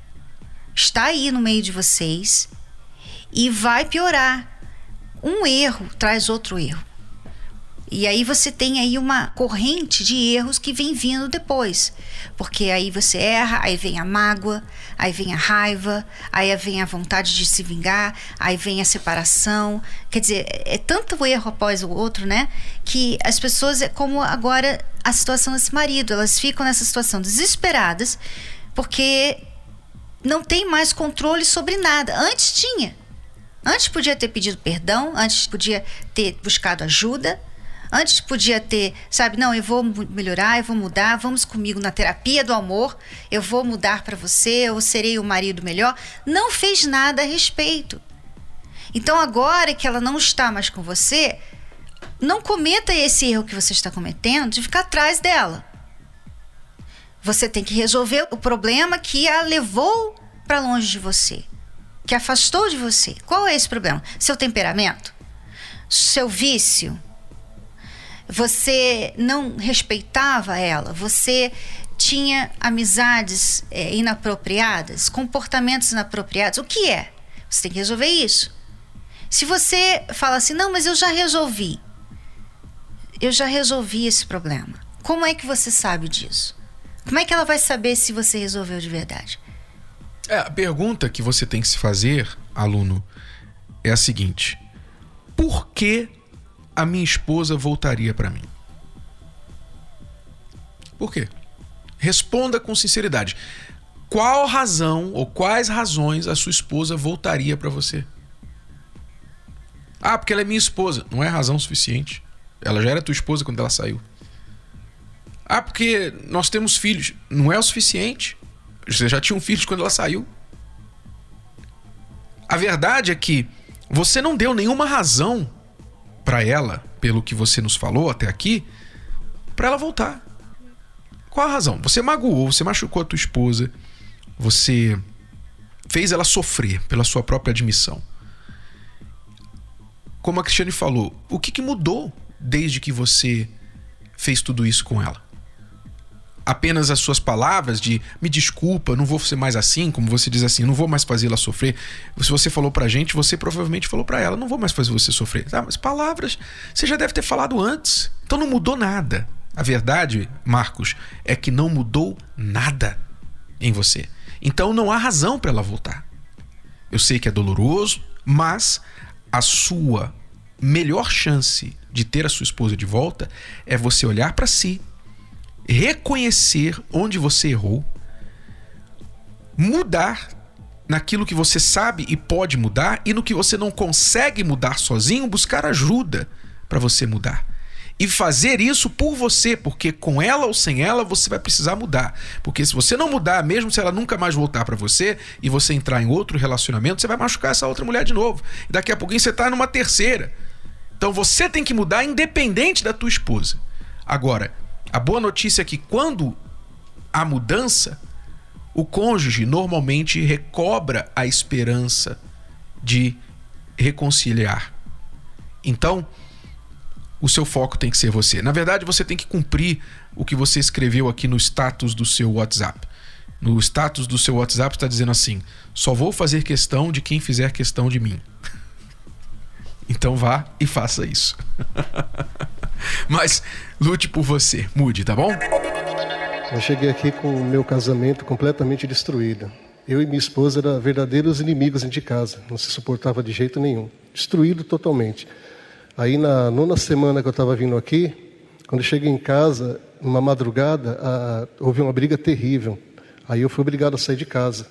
Está 0.76 1.06
aí 1.06 1.32
no 1.32 1.40
meio 1.40 1.62
de 1.62 1.72
vocês 1.72 2.50
e 3.32 3.50
vai 3.50 3.86
piorar. 3.86 4.60
Um 5.22 5.46
erro 5.46 5.88
traz 5.98 6.30
outro 6.30 6.58
erro. 6.58 6.84
E 7.90 8.06
aí 8.06 8.24
você 8.24 8.52
tem 8.52 8.80
aí 8.80 8.98
uma 8.98 9.28
corrente 9.28 10.04
de 10.04 10.34
erros 10.36 10.60
que 10.60 10.74
vem 10.74 10.94
vindo 10.94 11.30
depois. 11.30 11.94
Porque 12.36 12.66
aí 12.66 12.92
você 12.92 13.18
erra, 13.18 13.62
aí 13.64 13.78
vem 13.78 13.98
a 13.98 14.04
mágoa, 14.04 14.62
aí 14.98 15.12
vem 15.14 15.34
a 15.34 15.38
raiva, 15.38 16.06
aí 16.32 16.54
vem 16.58 16.82
a 16.82 16.86
vontade 16.86 17.36
de 17.36 17.46
se 17.46 17.64
vingar, 17.64 18.14
aí 18.38 18.58
vem 18.58 18.82
a 18.82 18.86
separação. 18.86 19.82
Quer 20.10 20.20
dizer, 20.20 20.46
é 20.66 20.78
tanto 20.78 21.26
erro 21.26 21.50
após 21.50 21.82
o 21.82 21.90
outro, 21.90 22.26
né? 22.26 22.50
Que 22.84 23.18
as 23.24 23.40
pessoas, 23.40 23.82
é 23.82 23.88
como 23.88 24.22
agora 24.22 24.84
a 25.04 25.14
situação 25.14 25.54
desse 25.54 25.74
marido, 25.74 26.12
elas 26.12 26.38
ficam 26.38 26.66
nessa 26.66 26.84
situação 26.84 27.22
desesperadas 27.22 28.20
porque 28.76 29.38
não 30.24 30.44
tem 30.44 30.70
mais 30.70 30.92
controle 30.92 31.46
sobre 31.46 31.78
nada. 31.78 32.16
Antes 32.20 32.52
tinha. 32.52 32.96
Antes 33.66 33.88
podia 33.88 34.16
ter 34.16 34.28
pedido 34.28 34.58
perdão, 34.58 35.14
antes 35.16 35.48
podia 35.48 35.84
ter 36.14 36.38
buscado 36.44 36.84
ajuda, 36.84 37.40
Antes 37.92 38.20
podia 38.20 38.60
ter, 38.60 38.94
sabe, 39.10 39.38
não, 39.38 39.54
eu 39.54 39.64
vou 39.64 39.84
melhorar, 39.84 40.58
eu 40.58 40.64
vou 40.64 40.76
mudar, 40.76 41.18
vamos 41.18 41.46
comigo 41.46 41.80
na 41.80 41.92
terapia 41.92 42.44
do 42.44 42.54
amor, 42.54 42.98
eu 43.32 43.42
vou 43.42 43.64
mudar 43.64 44.04
para 44.04 44.18
você, 44.18 44.68
eu 44.68 44.80
serei 44.82 45.18
o 45.18 45.24
marido 45.24 45.64
melhor. 45.64 45.96
Não 46.26 46.52
fez 46.52 46.86
nada 46.86 47.22
a 47.22 47.26
respeito. 47.26 48.02
Então 48.94 49.20
agora 49.20 49.74
que 49.74 49.88
ela 49.88 50.02
não 50.02 50.18
está 50.18 50.52
mais 50.52 50.70
com 50.70 50.82
você, 50.82 51.40
não 52.20 52.42
cometa 52.42 52.94
esse 52.94 53.32
erro 53.32 53.44
que 53.44 53.56
você 53.56 53.74
está 53.74 53.90
cometendo 53.90 54.52
de 54.52 54.62
ficar 54.62 54.82
atrás 54.82 55.20
dela. 55.20 55.64
Você 57.22 57.48
tem 57.48 57.64
que 57.64 57.74
resolver 57.74 58.28
o 58.32 58.38
problema 58.38 58.98
que 58.98 59.28
a 59.28 59.42
levou 59.44 60.16
para 60.48 60.60
longe 60.60 60.88
de 60.88 61.00
você, 61.00 61.44
que 62.06 62.16
afastou 62.16 62.70
de 62.70 62.78
você. 62.78 63.16
Qual 63.26 63.48
é 63.48 63.56
esse 63.56 63.68
problema? 63.68 64.02
Seu 64.18 64.36
temperamento? 64.36 65.14
Seu 65.90 66.28
vício? 66.28 67.00
Você 68.28 69.14
não 69.18 69.56
respeitava 69.58 70.58
ela, 70.58 70.94
você 70.94 71.52
tinha 71.98 72.52
amizades 72.60 73.64
é, 73.72 73.94
inapropriadas, 73.96 75.10
comportamentos 75.10 75.92
inapropriados. 75.92 76.60
O 76.60 76.64
que 76.64 76.90
é? 76.90 77.12
Você 77.50 77.64
tem 77.64 77.72
que 77.72 77.78
resolver 77.78 78.08
isso. 78.08 78.56
Se 79.30 79.46
você 79.46 80.04
fala 80.14 80.38
assim, 80.38 80.54
não, 80.54 80.72
mas 80.72 80.86
eu 80.86 80.96
já 80.96 81.08
resolvi. 81.08 81.80
Eu 83.20 83.32
já 83.32 83.46
resolvi 83.46 84.06
esse 84.06 84.26
problema. 84.26 84.80
Como 85.02 85.26
é 85.26 85.34
que 85.34 85.46
você 85.46 85.72
sabe 85.72 86.08
disso? 86.08 86.56
Como 87.06 87.18
é 87.18 87.26
que 87.26 87.34
ela 87.34 87.46
vai 87.46 87.58
saber 87.58 87.96
se 87.96 88.12
você 88.12 88.38
resolveu 88.38 88.80
de 88.80 88.90
verdade? 88.90 89.40
É, 90.28 90.40
a 90.40 90.52
pergunta 90.52 91.10
que 91.10 91.22
você 91.22 91.46
tem 91.46 91.62
que 91.62 91.68
se 91.68 91.78
fazer, 91.78 92.38
aluno, 92.54 93.04
é 93.84 93.92
a 93.92 93.98
seguinte: 93.98 94.58
por 95.36 95.70
que 95.70 96.10
a 96.78 96.86
minha 96.86 97.04
esposa 97.04 97.58
voltaria 97.58 98.14
para 98.14 98.30
mim? 98.30 98.44
Por 100.96 101.12
quê? 101.12 101.28
Responda 101.98 102.60
com 102.60 102.76
sinceridade. 102.76 103.36
Qual 104.08 104.46
razão 104.46 105.12
ou 105.12 105.26
quais 105.26 105.70
razões 105.70 106.28
a 106.28 106.36
sua 106.36 106.52
esposa 106.52 106.96
voltaria 106.96 107.58
para 107.58 107.68
você? 107.68 108.06
Ah, 110.00 110.20
porque 110.20 110.32
ela 110.32 110.44
é 110.44 110.46
minha 110.46 110.60
esposa. 110.60 111.04
Não 111.10 111.24
é 111.24 111.28
razão 111.28 111.58
suficiente. 111.58 112.22
Ela 112.62 112.80
já 112.84 112.92
era 112.92 113.02
tua 113.02 113.12
esposa 113.12 113.44
quando 113.44 113.58
ela 113.58 113.72
saiu. 113.72 114.00
Ah, 115.48 115.64
porque 115.64 116.14
nós 116.28 116.48
temos 116.48 116.78
filhos. 116.78 117.12
Não 117.28 117.52
é 117.52 117.58
o 117.58 117.64
suficiente. 117.64 118.38
Você 118.88 119.10
já 119.10 119.20
tinha 119.20 119.36
um 119.36 119.42
filho 119.42 119.66
quando 119.66 119.80
ela 119.80 119.90
saiu. 119.90 120.28
A 122.48 122.56
verdade 122.56 123.12
é 123.12 123.16
que 123.16 123.48
Você 123.90 124.22
não 124.22 124.36
deu 124.36 124.54
nenhuma 124.54 124.86
razão 124.86 125.50
para 126.28 126.44
ela, 126.44 126.84
pelo 127.00 127.24
que 127.24 127.34
você 127.34 127.62
nos 127.62 127.78
falou 127.78 128.10
até 128.10 128.28
aqui, 128.28 128.66
para 129.56 129.70
ela 129.70 129.78
voltar. 129.78 130.22
Qual 131.30 131.48
a 131.48 131.50
razão? 131.50 131.80
Você 131.82 132.02
magoou, 132.02 132.52
você 132.52 132.66
machucou 132.66 133.02
a 133.02 133.06
tua 133.06 133.16
esposa, 133.16 133.72
você 134.38 135.00
fez 135.90 136.12
ela 136.12 136.26
sofrer 136.26 136.82
pela 136.88 137.06
sua 137.06 137.24
própria 137.24 137.52
admissão. 137.52 138.04
Como 140.22 140.42
a 140.42 140.44
Cristiane 140.44 140.70
falou, 140.70 141.16
o 141.30 141.40
que, 141.40 141.50
que 141.50 141.62
mudou 141.62 142.12
desde 142.38 142.82
que 142.82 142.92
você 142.92 143.48
fez 144.18 144.42
tudo 144.42 144.68
isso 144.68 144.84
com 144.84 145.02
ela? 145.02 145.26
Apenas 146.48 146.90
as 146.90 147.00
suas 147.00 147.20
palavras 147.20 147.82
de 147.82 148.02
me 148.22 148.30
desculpa, 148.30 148.96
não 148.96 149.06
vou 149.06 149.20
ser 149.20 149.36
mais 149.36 149.58
assim, 149.58 149.92
como 149.92 150.10
você 150.10 150.30
diz 150.30 150.44
assim, 150.44 150.64
não 150.64 150.74
vou 150.74 150.88
mais 150.88 151.04
fazê-la 151.04 151.36
sofrer. 151.36 151.76
Se 152.22 152.32
você 152.32 152.50
falou 152.50 152.72
pra 152.72 152.88
gente, 152.88 153.14
você 153.14 153.36
provavelmente 153.36 153.86
falou 153.86 154.06
para 154.06 154.22
ela, 154.22 154.38
não 154.38 154.48
vou 154.48 154.58
mais 154.58 154.72
fazer 154.72 154.94
você 154.94 155.12
sofrer. 155.12 155.44
Tá, 155.44 155.62
mas 155.62 155.76
palavras 155.76 156.40
você 156.74 156.88
já 156.88 156.96
deve 156.96 157.12
ter 157.12 157.22
falado 157.22 157.60
antes. 157.60 158.10
Então 158.24 158.40
não 158.40 158.48
mudou 158.48 158.78
nada. 158.78 159.28
A 159.54 159.62
verdade, 159.62 160.30
Marcos, 160.46 160.96
é 161.26 161.36
que 161.36 161.52
não 161.52 161.68
mudou 161.68 162.18
nada 162.38 162.98
em 163.60 163.74
você. 163.74 164.06
Então 164.42 164.72
não 164.72 164.90
há 164.90 164.96
razão 164.96 165.38
para 165.38 165.52
ela 165.52 165.62
voltar. 165.62 166.08
Eu 166.90 166.98
sei 166.98 167.20
que 167.20 167.28
é 167.28 167.32
doloroso, 167.32 168.02
mas 168.24 168.80
a 169.30 169.42
sua 169.42 170.16
melhor 170.62 171.12
chance 171.12 171.76
de 171.92 172.06
ter 172.06 172.26
a 172.26 172.30
sua 172.30 172.46
esposa 172.46 172.78
de 172.78 172.86
volta 172.86 173.28
é 173.66 173.76
você 173.76 174.06
olhar 174.06 174.32
para 174.32 174.48
si 174.48 174.80
reconhecer 175.68 176.80
onde 176.92 177.18
você 177.18 177.50
errou, 177.50 177.84
mudar 179.58 180.30
naquilo 180.88 181.26
que 181.26 181.34
você 181.34 181.60
sabe 181.60 182.06
e 182.08 182.16
pode 182.16 182.56
mudar 182.56 183.02
e 183.06 183.14
no 183.14 183.24
que 183.24 183.34
você 183.34 183.58
não 183.58 183.70
consegue 183.70 184.44
mudar 184.44 184.80
sozinho, 184.80 185.28
buscar 185.28 185.66
ajuda 185.66 186.30
para 186.70 186.80
você 186.80 187.06
mudar. 187.06 187.46
E 188.00 188.08
fazer 188.08 188.62
isso 188.62 188.92
por 188.92 189.16
você, 189.16 189.58
porque 189.58 189.92
com 189.92 190.22
ela 190.22 190.46
ou 190.46 190.54
sem 190.54 190.84
ela 190.84 191.04
você 191.04 191.30
vai 191.30 191.40
precisar 191.40 191.76
mudar. 191.76 192.14
Porque 192.44 192.64
se 192.64 192.76
você 192.76 192.96
não 192.96 193.10
mudar, 193.10 193.44
mesmo 193.44 193.72
se 193.72 193.80
ela 193.80 193.92
nunca 193.92 194.16
mais 194.18 194.36
voltar 194.36 194.64
para 194.64 194.76
você 194.76 195.18
e 195.42 195.50
você 195.50 195.74
entrar 195.74 196.02
em 196.02 196.06
outro 196.06 196.38
relacionamento, 196.38 197.02
você 197.02 197.08
vai 197.08 197.18
machucar 197.18 197.52
essa 197.52 197.66
outra 197.66 197.84
mulher 197.84 198.04
de 198.04 198.14
novo. 198.14 198.44
E 198.70 198.72
daqui 198.72 198.92
a 198.92 198.96
pouquinho 198.96 199.20
você 199.20 199.32
está 199.32 199.50
numa 199.50 199.66
terceira. 199.66 200.32
Então 200.96 201.12
você 201.12 201.50
tem 201.50 201.64
que 201.64 201.74
mudar 201.74 202.04
independente 202.04 202.84
da 202.84 202.94
tua 202.94 203.10
esposa. 203.10 203.58
Agora, 204.06 204.54
a 204.92 205.00
boa 205.00 205.20
notícia 205.20 205.62
é 205.62 205.66
que 205.66 205.78
quando 205.78 206.36
há 207.12 207.26
mudança, 207.26 208.00
o 208.74 208.86
cônjuge 208.86 209.46
normalmente 209.46 210.22
recobra 210.22 211.12
a 211.16 211.26
esperança 211.26 212.20
de 212.84 213.16
reconciliar. 213.78 214.74
Então, 215.64 216.08
o 217.20 217.28
seu 217.28 217.46
foco 217.46 217.78
tem 217.78 217.90
que 217.90 217.98
ser 217.98 218.12
você. 218.12 218.42
Na 218.42 218.52
verdade, 218.52 218.86
você 218.86 219.04
tem 219.04 219.18
que 219.18 219.26
cumprir 219.26 219.80
o 220.16 220.24
que 220.24 220.36
você 220.36 220.60
escreveu 220.60 221.08
aqui 221.08 221.28
no 221.28 221.38
status 221.38 221.94
do 221.94 222.06
seu 222.06 222.32
WhatsApp. 222.34 222.88
No 223.42 223.60
status 223.60 224.08
do 224.08 224.18
seu 224.18 224.36
WhatsApp 224.36 224.76
está 224.76 224.88
dizendo 224.88 225.12
assim: 225.12 225.42
só 225.74 225.94
vou 225.94 226.12
fazer 226.12 226.44
questão 226.44 226.92
de 226.92 227.02
quem 227.02 227.20
fizer 227.20 227.52
questão 227.52 227.90
de 227.90 228.00
mim. 228.00 228.20
Então 229.90 230.16
vá 230.16 230.46
e 230.60 230.68
faça 230.68 231.06
isso. 231.06 231.38
Mas 233.08 233.42
lute 233.80 234.08
por 234.08 234.22
você, 234.24 234.68
mude, 234.76 235.04
tá 235.04 235.16
bom? 235.16 235.32
Eu 236.52 236.62
cheguei 236.62 236.90
aqui 236.90 237.12
com 237.12 237.36
o 237.36 237.44
meu 237.44 237.64
casamento 237.64 238.24
completamente 238.24 238.88
destruído. 238.88 239.52
Eu 239.88 240.02
e 240.02 240.06
minha 240.06 240.18
esposa 240.18 240.60
eram 240.60 240.80
verdadeiros 240.80 241.40
inimigos 241.40 241.88
de 241.90 242.02
casa, 242.02 242.42
não 242.50 242.58
se 242.58 242.70
suportava 242.70 243.24
de 243.24 243.32
jeito 243.32 243.60
nenhum, 243.60 243.90
destruído 244.14 244.64
totalmente. 244.64 245.28
Aí 245.98 246.18
na 246.18 246.52
nona 246.52 246.78
semana 246.78 247.22
que 247.22 247.28
eu 247.28 247.32
estava 247.32 247.56
vindo 247.56 247.76
aqui, 247.78 248.14
quando 248.68 248.82
eu 248.82 248.86
cheguei 248.86 249.10
em 249.10 249.18
casa, 249.18 249.80
numa 250.02 250.22
madrugada, 250.22 251.00
a, 251.02 251.48
houve 251.60 251.82
uma 251.82 251.94
briga 251.94 252.18
terrível. 252.18 252.78
Aí 253.28 253.42
eu 253.42 253.50
fui 253.50 253.62
obrigado 253.62 253.96
a 253.96 253.98
sair 253.98 254.16
de 254.16 254.26
casa. 254.26 254.68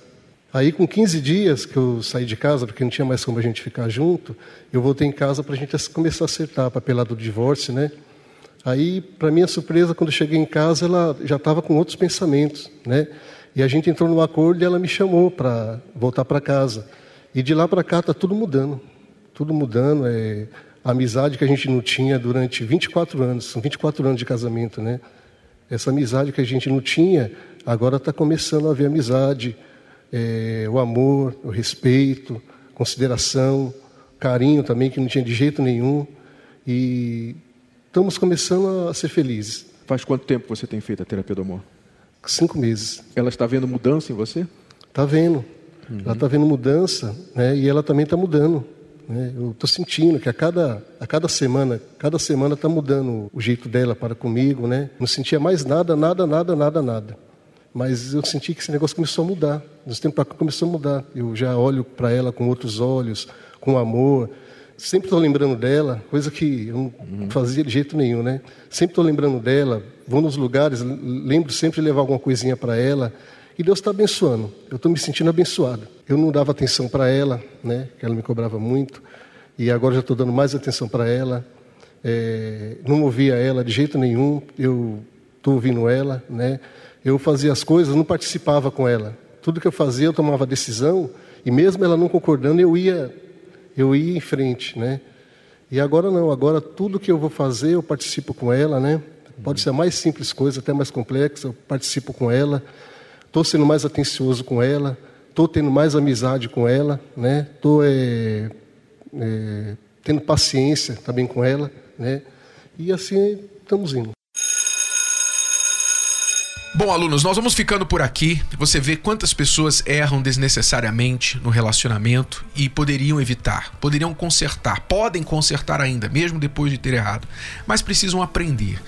Aí, 0.53 0.71
com 0.71 0.87
15 0.87 1.19
dias 1.19 1.65
que 1.65 1.75
eu 1.75 2.01
saí 2.01 2.25
de 2.25 2.37
casa, 2.37 2.65
porque 2.65 2.83
não 2.83 2.89
tinha 2.89 3.05
mais 3.05 3.23
como 3.25 3.37
a 3.37 3.41
gente 3.41 3.61
ficar 3.61 3.89
junto, 3.89 4.35
eu 4.71 4.81
voltei 4.81 5.07
em 5.07 5.11
casa 5.11 5.43
para 5.43 5.53
a 5.53 5.57
gente 5.57 5.77
começar 5.89 6.23
a 6.23 6.25
acertar 6.25 6.65
a 6.67 6.71
papelada 6.71 7.09
do 7.09 7.21
divórcio, 7.21 7.73
né? 7.73 7.91
Aí, 8.63 9.01
para 9.01 9.29
minha 9.29 9.47
surpresa, 9.47 9.93
quando 9.93 10.09
eu 10.09 10.13
cheguei 10.13 10.37
em 10.37 10.45
casa, 10.45 10.85
ela 10.85 11.17
já 11.23 11.35
estava 11.35 11.61
com 11.61 11.75
outros 11.77 11.95
pensamentos, 11.95 12.71
né? 12.85 13.07
E 13.55 13.61
a 13.63 13.67
gente 13.67 13.89
entrou 13.89 14.09
no 14.09 14.21
acordo 14.21 14.61
e 14.61 14.65
ela 14.65 14.79
me 14.79 14.87
chamou 14.87 15.29
para 15.29 15.81
voltar 15.95 16.23
para 16.23 16.39
casa. 16.39 16.87
E 17.33 17.43
de 17.43 17.53
lá 17.53 17.67
para 17.67 17.83
cá 17.83 17.99
está 17.99 18.13
tudo 18.13 18.33
mudando, 18.33 18.79
tudo 19.33 19.53
mudando. 19.53 20.05
É 20.07 20.47
a 20.83 20.91
amizade 20.91 21.37
que 21.37 21.43
a 21.43 21.47
gente 21.47 21.69
não 21.69 21.81
tinha 21.81 22.17
durante 22.17 22.63
24 22.63 23.21
anos, 23.21 23.45
são 23.45 23.61
24 23.61 24.05
anos 24.05 24.17
de 24.17 24.25
casamento, 24.25 24.81
né? 24.81 25.01
Essa 25.69 25.89
amizade 25.89 26.31
que 26.31 26.39
a 26.39 26.45
gente 26.45 26.69
não 26.69 26.79
tinha, 26.79 27.31
agora 27.65 27.97
está 27.97 28.13
começando 28.13 28.69
a 28.69 28.71
haver 28.71 28.87
amizade 28.87 29.57
é, 30.11 30.67
o 30.69 30.79
amor, 30.79 31.35
o 31.43 31.49
respeito, 31.49 32.41
consideração, 32.73 33.73
carinho 34.19 34.63
também, 34.63 34.89
que 34.89 34.99
não 34.99 35.07
tinha 35.07 35.23
de 35.23 35.33
jeito 35.33 35.61
nenhum. 35.61 36.05
E 36.65 37.35
estamos 37.87 38.17
começando 38.17 38.89
a 38.89 38.93
ser 38.93 39.09
felizes. 39.09 39.65
Faz 39.85 40.03
quanto 40.03 40.25
tempo 40.25 40.47
você 40.47 40.67
tem 40.67 40.81
feito 40.81 41.03
a 41.03 41.05
terapia 41.05 41.35
do 41.35 41.41
amor? 41.41 41.61
Cinco 42.25 42.57
meses. 42.57 43.03
Ela 43.15 43.29
está 43.29 43.45
vendo 43.45 43.67
mudança 43.67 44.11
em 44.11 44.15
você? 44.15 44.45
Está 44.87 45.05
vendo. 45.05 45.45
Uhum. 45.89 46.01
Ela 46.03 46.13
está 46.13 46.27
vendo 46.27 46.45
mudança, 46.45 47.15
né? 47.33 47.55
E 47.55 47.69
ela 47.69 47.81
também 47.81 48.03
está 48.03 48.17
mudando. 48.17 48.65
Né? 49.07 49.31
Eu 49.35 49.51
estou 49.51 49.67
sentindo 49.67 50.19
que 50.19 50.27
a 50.27 50.33
cada, 50.33 50.83
a 50.99 51.07
cada 51.07 51.29
semana, 51.29 51.81
cada 51.97 52.19
semana 52.19 52.55
está 52.55 52.67
mudando 52.67 53.29
o 53.33 53.39
jeito 53.39 53.69
dela 53.69 53.95
para 53.95 54.13
comigo, 54.13 54.67
né? 54.67 54.89
Não 54.99 55.07
sentia 55.07 55.39
mais 55.39 55.63
nada, 55.63 55.95
nada, 55.95 56.27
nada, 56.27 56.55
nada, 56.55 56.81
nada. 56.81 57.17
Mas 57.73 58.13
eu 58.13 58.25
senti 58.25 58.53
que 58.53 58.61
esse 58.61 58.71
negócio 58.71 58.95
começou 58.95 59.23
a 59.23 59.27
mudar. 59.27 59.63
Para 60.13 60.25
cá 60.25 60.33
começou 60.33 60.67
a 60.67 60.71
mudar. 60.71 61.05
Eu 61.15 61.35
já 61.35 61.55
olho 61.57 61.83
para 61.83 62.11
ela 62.11 62.31
com 62.31 62.47
outros 62.49 62.79
olhos, 62.79 63.27
com 63.59 63.77
amor. 63.77 64.29
Sempre 64.77 65.07
estou 65.07 65.19
lembrando 65.19 65.55
dela, 65.55 66.03
coisa 66.09 66.29
que 66.29 66.67
eu 66.67 66.93
não 67.09 67.29
fazia 67.29 67.63
de 67.63 67.69
jeito 67.69 67.97
nenhum, 67.97 68.21
né? 68.21 68.41
Sempre 68.69 68.91
estou 68.91 69.03
lembrando 69.03 69.39
dela, 69.39 69.81
vou 70.07 70.21
nos 70.21 70.37
lugares, 70.37 70.81
lembro 70.81 71.51
sempre 71.51 71.81
de 71.81 71.87
levar 71.87 72.01
alguma 72.01 72.19
coisinha 72.19 72.55
para 72.55 72.77
ela. 72.77 73.11
E 73.57 73.63
Deus 73.63 73.79
está 73.79 73.89
abençoando. 73.89 74.53
Eu 74.69 74.75
estou 74.75 74.91
me 74.91 74.99
sentindo 74.99 75.29
abençoado. 75.29 75.87
Eu 76.07 76.15
não 76.15 76.31
dava 76.31 76.51
atenção 76.51 76.87
para 76.87 77.09
ela, 77.09 77.41
né? 77.63 77.89
Que 77.99 78.05
ela 78.05 78.13
me 78.13 78.21
cobrava 78.21 78.59
muito. 78.59 79.01
E 79.57 79.71
agora 79.71 79.95
já 79.95 80.01
estou 80.01 80.15
dando 80.15 80.31
mais 80.31 80.53
atenção 80.53 80.87
para 80.87 81.09
ela. 81.09 81.43
É, 82.03 82.75
não 82.87 83.01
ouvia 83.01 83.33
ela 83.33 83.63
de 83.63 83.71
jeito 83.71 83.97
nenhum. 83.97 84.43
Eu 84.59 84.99
estou 85.37 85.55
ouvindo 85.55 85.89
ela, 85.89 86.23
né? 86.29 86.59
eu 87.03 87.17
fazia 87.17 87.51
as 87.51 87.63
coisas, 87.63 87.95
não 87.95 88.03
participava 88.03 88.69
com 88.69 88.87
ela. 88.87 89.17
Tudo 89.47 89.61
que 89.61 89.67
eu 89.67 89.71
fazia, 89.71 90.07
eu 90.07 90.11
tomava 90.11 90.45
decisão, 90.45 91.09
e 91.45 91.49
mesmo 91.49 91.85
ela 91.85 91.95
não 91.95 92.09
concordando, 92.09 92.59
eu 92.59 92.75
ia, 92.75 93.15
eu 93.77 93.95
ia 93.95 94.17
em 94.17 94.19
frente, 94.19 94.77
né? 94.77 94.99
E 95.71 95.79
agora 95.79 96.11
não, 96.11 96.29
agora 96.29 96.59
tudo 96.59 96.99
que 96.99 97.09
eu 97.09 97.17
vou 97.17 97.29
fazer, 97.29 97.75
eu 97.75 97.81
participo 97.81 98.33
com 98.33 98.51
ela, 98.51 98.77
né? 98.77 99.01
Pode 99.41 99.61
ser 99.61 99.69
a 99.69 99.73
mais 99.73 99.95
simples 99.95 100.33
coisa, 100.33 100.59
até 100.59 100.73
mais 100.73 100.91
complexa, 100.91 101.47
eu 101.47 101.55
participo 101.65 102.11
com 102.11 102.29
ela. 102.29 102.61
Estou 103.25 103.41
sendo 103.41 103.65
mais 103.65 103.85
atencioso 103.85 104.43
com 104.43 104.61
ela, 104.61 104.97
estou 105.29 105.47
tendo 105.47 105.71
mais 105.71 105.95
amizade 105.95 106.49
com 106.49 106.67
ela, 106.67 106.99
né? 107.15 107.47
Estou 107.55 107.85
é, 107.85 108.51
é, 109.13 109.77
tendo 110.03 110.19
paciência 110.19 110.95
também 111.05 111.25
com 111.25 111.41
ela, 111.41 111.71
né? 111.97 112.21
E 112.77 112.91
assim 112.91 113.39
estamos 113.63 113.93
indo. 113.93 114.16
Bom, 116.77 116.91
alunos, 116.91 117.23
nós 117.23 117.35
vamos 117.35 117.55
ficando 117.55 117.87
por 117.87 118.03
aqui. 118.03 118.39
Você 118.55 118.79
vê 118.79 118.95
quantas 118.95 119.33
pessoas 119.33 119.81
erram 119.87 120.21
desnecessariamente 120.21 121.39
no 121.39 121.49
relacionamento 121.49 122.45
e 122.55 122.69
poderiam 122.69 123.19
evitar, 123.19 123.75
poderiam 123.81 124.13
consertar, 124.13 124.81
podem 124.81 125.23
consertar 125.23 125.81
ainda, 125.81 126.07
mesmo 126.07 126.37
depois 126.37 126.71
de 126.71 126.77
ter 126.77 126.93
errado, 126.93 127.27
mas 127.65 127.81
precisam 127.81 128.21
aprender. 128.21 128.79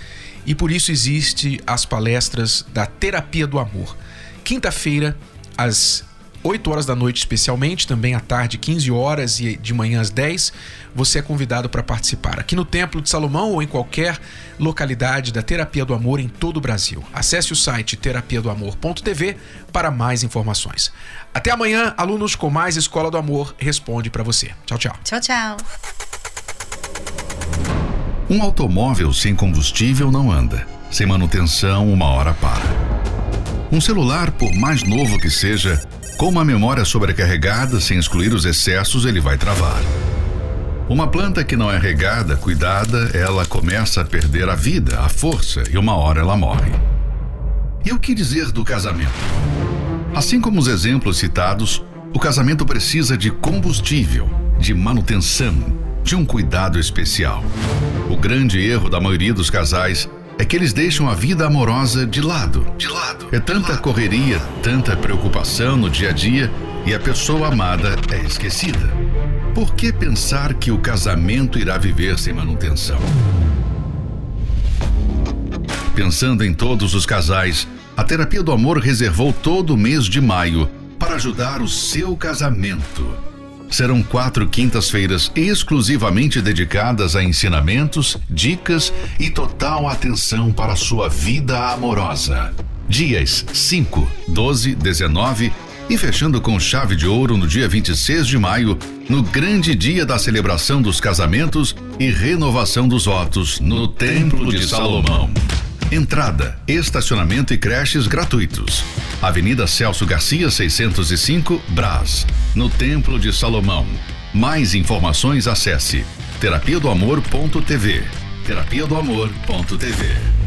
E 0.46 0.54
por 0.54 0.70
isso 0.70 0.92
existe 0.92 1.60
as 1.66 1.84
palestras 1.84 2.64
da 2.72 2.86
terapia 2.86 3.48
do 3.48 3.58
amor. 3.58 3.98
Quinta-feira, 4.44 5.18
às 5.58 6.04
8 6.44 6.70
horas 6.70 6.86
da 6.86 6.96
noite, 6.96 7.18
especialmente, 7.18 7.88
também 7.88 8.14
à 8.14 8.20
tarde, 8.20 8.60
15 8.60 8.92
horas 8.92 9.40
e 9.40 9.56
de 9.58 9.74
manhã 9.74 10.00
às 10.00 10.12
10, 10.12 10.54
você 10.94 11.20
é 11.20 11.22
convidado 11.22 11.70
para 11.70 11.84
participar 11.84 12.40
aqui 12.40 12.56
no 12.56 12.66
Templo 12.66 13.02
de 13.02 13.10
Salomão 13.10 13.52
ou 13.52 13.62
em 13.62 13.68
qualquer 13.68 14.20
localidade 14.60 15.32
da 15.32 15.42
Terapia 15.42 15.86
do 15.86 15.94
Amor 15.94 16.20
em 16.20 16.28
todo 16.28 16.58
o 16.58 16.62
Brasil. 16.62 17.04
Acesse 17.14 17.54
o 17.54 17.56
site 17.56 17.96
terapiadoamor.tv 17.96 19.38
para 19.72 19.92
mais 19.92 20.24
informações. 20.24 20.92
Até 21.34 21.52
amanhã, 21.52 21.94
alunos 21.98 22.36
com 22.36 22.50
mais 22.50 22.76
Escola 22.76 23.12
do 23.12 23.18
Amor 23.18 23.56
responde 23.58 24.10
para 24.10 24.24
você. 24.24 24.52
Tchau, 24.66 24.78
tchau. 24.78 24.96
Tchau, 25.04 25.20
tchau. 25.20 25.58
Um 28.30 28.42
automóvel 28.44 29.12
sem 29.12 29.36
combustível 29.36 30.12
não 30.12 30.32
anda. 30.32 30.68
Sem 30.92 31.08
manutenção, 31.08 31.92
uma 31.92 32.06
hora 32.06 32.34
para. 32.34 32.64
Um 33.72 33.80
celular, 33.80 34.32
por 34.32 34.54
mais 34.56 34.84
novo 34.84 35.20
que 35.20 35.30
seja, 35.30 35.80
com 36.18 36.28
uma 36.28 36.44
memória 36.44 36.84
sobrecarregada, 36.84 37.80
sem 37.80 37.98
excluir 37.98 38.34
os 38.34 38.46
excessos, 38.46 39.06
ele 39.06 39.20
vai 39.20 39.38
travar. 39.38 39.80
Uma 40.90 41.08
planta 41.08 41.44
que 41.44 41.56
não 41.56 41.72
é 41.72 41.78
regada, 41.78 42.36
cuidada, 42.36 43.12
ela 43.14 43.46
começa 43.46 44.02
a 44.02 44.06
perder 44.06 44.50
a 44.50 44.56
vida, 44.56 45.00
a 45.00 45.08
força 45.08 45.62
e 45.72 45.78
uma 45.78 45.96
hora 45.96 46.22
ela 46.22 46.36
morre. 46.36 46.72
E 47.86 47.94
o 47.94 48.00
que 48.00 48.16
dizer 48.16 48.52
do 48.52 48.66
casamento? 48.66 49.12
Assim 50.16 50.42
como 50.42 50.60
os 50.60 50.68
exemplos 50.68 51.18
citados, 51.18 51.86
o 52.12 52.18
casamento 52.18 52.66
precisa 52.66 53.16
de 53.16 53.30
combustível, 53.30 54.28
de 54.58 54.74
manutenção, 54.74 55.54
de 56.04 56.16
um 56.16 56.26
cuidado 56.26 56.80
especial. 56.80 57.44
O 58.10 58.18
grande 58.18 58.60
erro 58.60 58.90
da 58.90 59.00
maioria 59.00 59.32
dos 59.34 59.52
casais 59.52 60.10
é 60.40 60.44
que 60.44 60.56
eles 60.56 60.74
deixam 60.74 61.08
a 61.08 61.14
vida 61.14 61.46
amorosa 61.46 62.04
de 62.04 62.20
lado. 62.20 62.66
De 62.80 62.88
lado. 62.88 63.28
É 63.32 63.40
tanta 63.40 63.78
correria, 63.78 64.40
tanta 64.64 64.98
preocupação 64.98 65.78
no 65.78 65.88
dia 65.88 66.10
a 66.10 66.14
dia 66.14 66.52
e 66.84 66.96
a 66.96 67.00
pessoa 67.00 67.50
amada 67.50 67.96
é 68.12 68.26
esquecida. 68.26 68.92
Por 69.54 69.74
que 69.74 69.92
pensar 69.92 70.54
que 70.54 70.72
o 70.72 70.78
casamento 70.78 71.58
irá 71.58 71.78
viver 71.78 72.20
sem 72.20 72.34
manutenção? 72.34 73.00
Pensando 75.96 76.46
em 76.46 76.54
todos 76.54 76.94
os 76.94 77.06
casais, 77.06 77.68
a 77.98 78.04
Terapia 78.04 78.44
do 78.44 78.52
Amor 78.52 78.78
reservou 78.78 79.34
todo 79.34 79.74
o 79.74 79.78
mês 79.78 80.06
de 80.06 80.22
maio 80.22 80.70
para 80.98 81.16
ajudar 81.16 81.62
o 81.62 81.68
seu 81.68 82.16
casamento. 82.16 83.06
Serão 83.70 84.02
quatro 84.02 84.48
quintas-feiras 84.48 85.32
exclusivamente 85.36 86.42
dedicadas 86.42 87.16
a 87.16 87.24
ensinamentos, 87.24 88.18
dicas 88.30 88.94
e 89.20 89.30
total 89.30 89.88
atenção 89.88 90.52
para 90.52 90.74
a 90.74 90.78
sua 90.78 91.10
vida 91.10 91.72
amorosa. 91.72 92.54
Dias 92.88 93.46
5, 93.54 94.10
12, 94.30 94.76
19 94.76 95.52
e 95.90 95.98
fechando 95.98 96.40
com 96.40 96.60
chave 96.60 96.96
de 96.96 97.08
ouro 97.08 97.36
no 97.36 97.48
dia 97.48 97.68
26 97.68 98.28
de 98.28 98.38
maio, 98.38 98.78
no 99.10 99.24
grande 99.24 99.74
dia 99.74 100.06
da 100.06 100.20
celebração 100.20 100.82
dos 100.82 101.02
casamentos 101.02 101.76
e 102.00 102.12
renovação 102.12 102.88
dos 102.88 103.06
votos 103.06 103.60
no 103.60 103.88
Templo 103.88 104.52
de 104.52 104.68
Salomão. 104.68 105.32
Entrada, 105.92 106.60
estacionamento 106.68 107.52
e 107.52 107.58
creches 107.58 108.06
gratuitos. 108.06 108.84
Avenida 109.20 109.66
Celso 109.66 110.06
Garcia, 110.06 110.52
605, 110.52 111.60
Brás, 111.70 112.28
no 112.54 112.70
Templo 112.70 113.20
de 113.20 113.34
Salomão. 113.34 113.88
Mais 114.32 114.76
informações 114.76 115.48
acesse 115.48 116.06
terapia 116.40 116.80
do 116.80 116.90
amor.tv. 116.90 118.04
Terapia 118.46 118.86
do 118.86 118.96
amor.tv. 118.96 120.39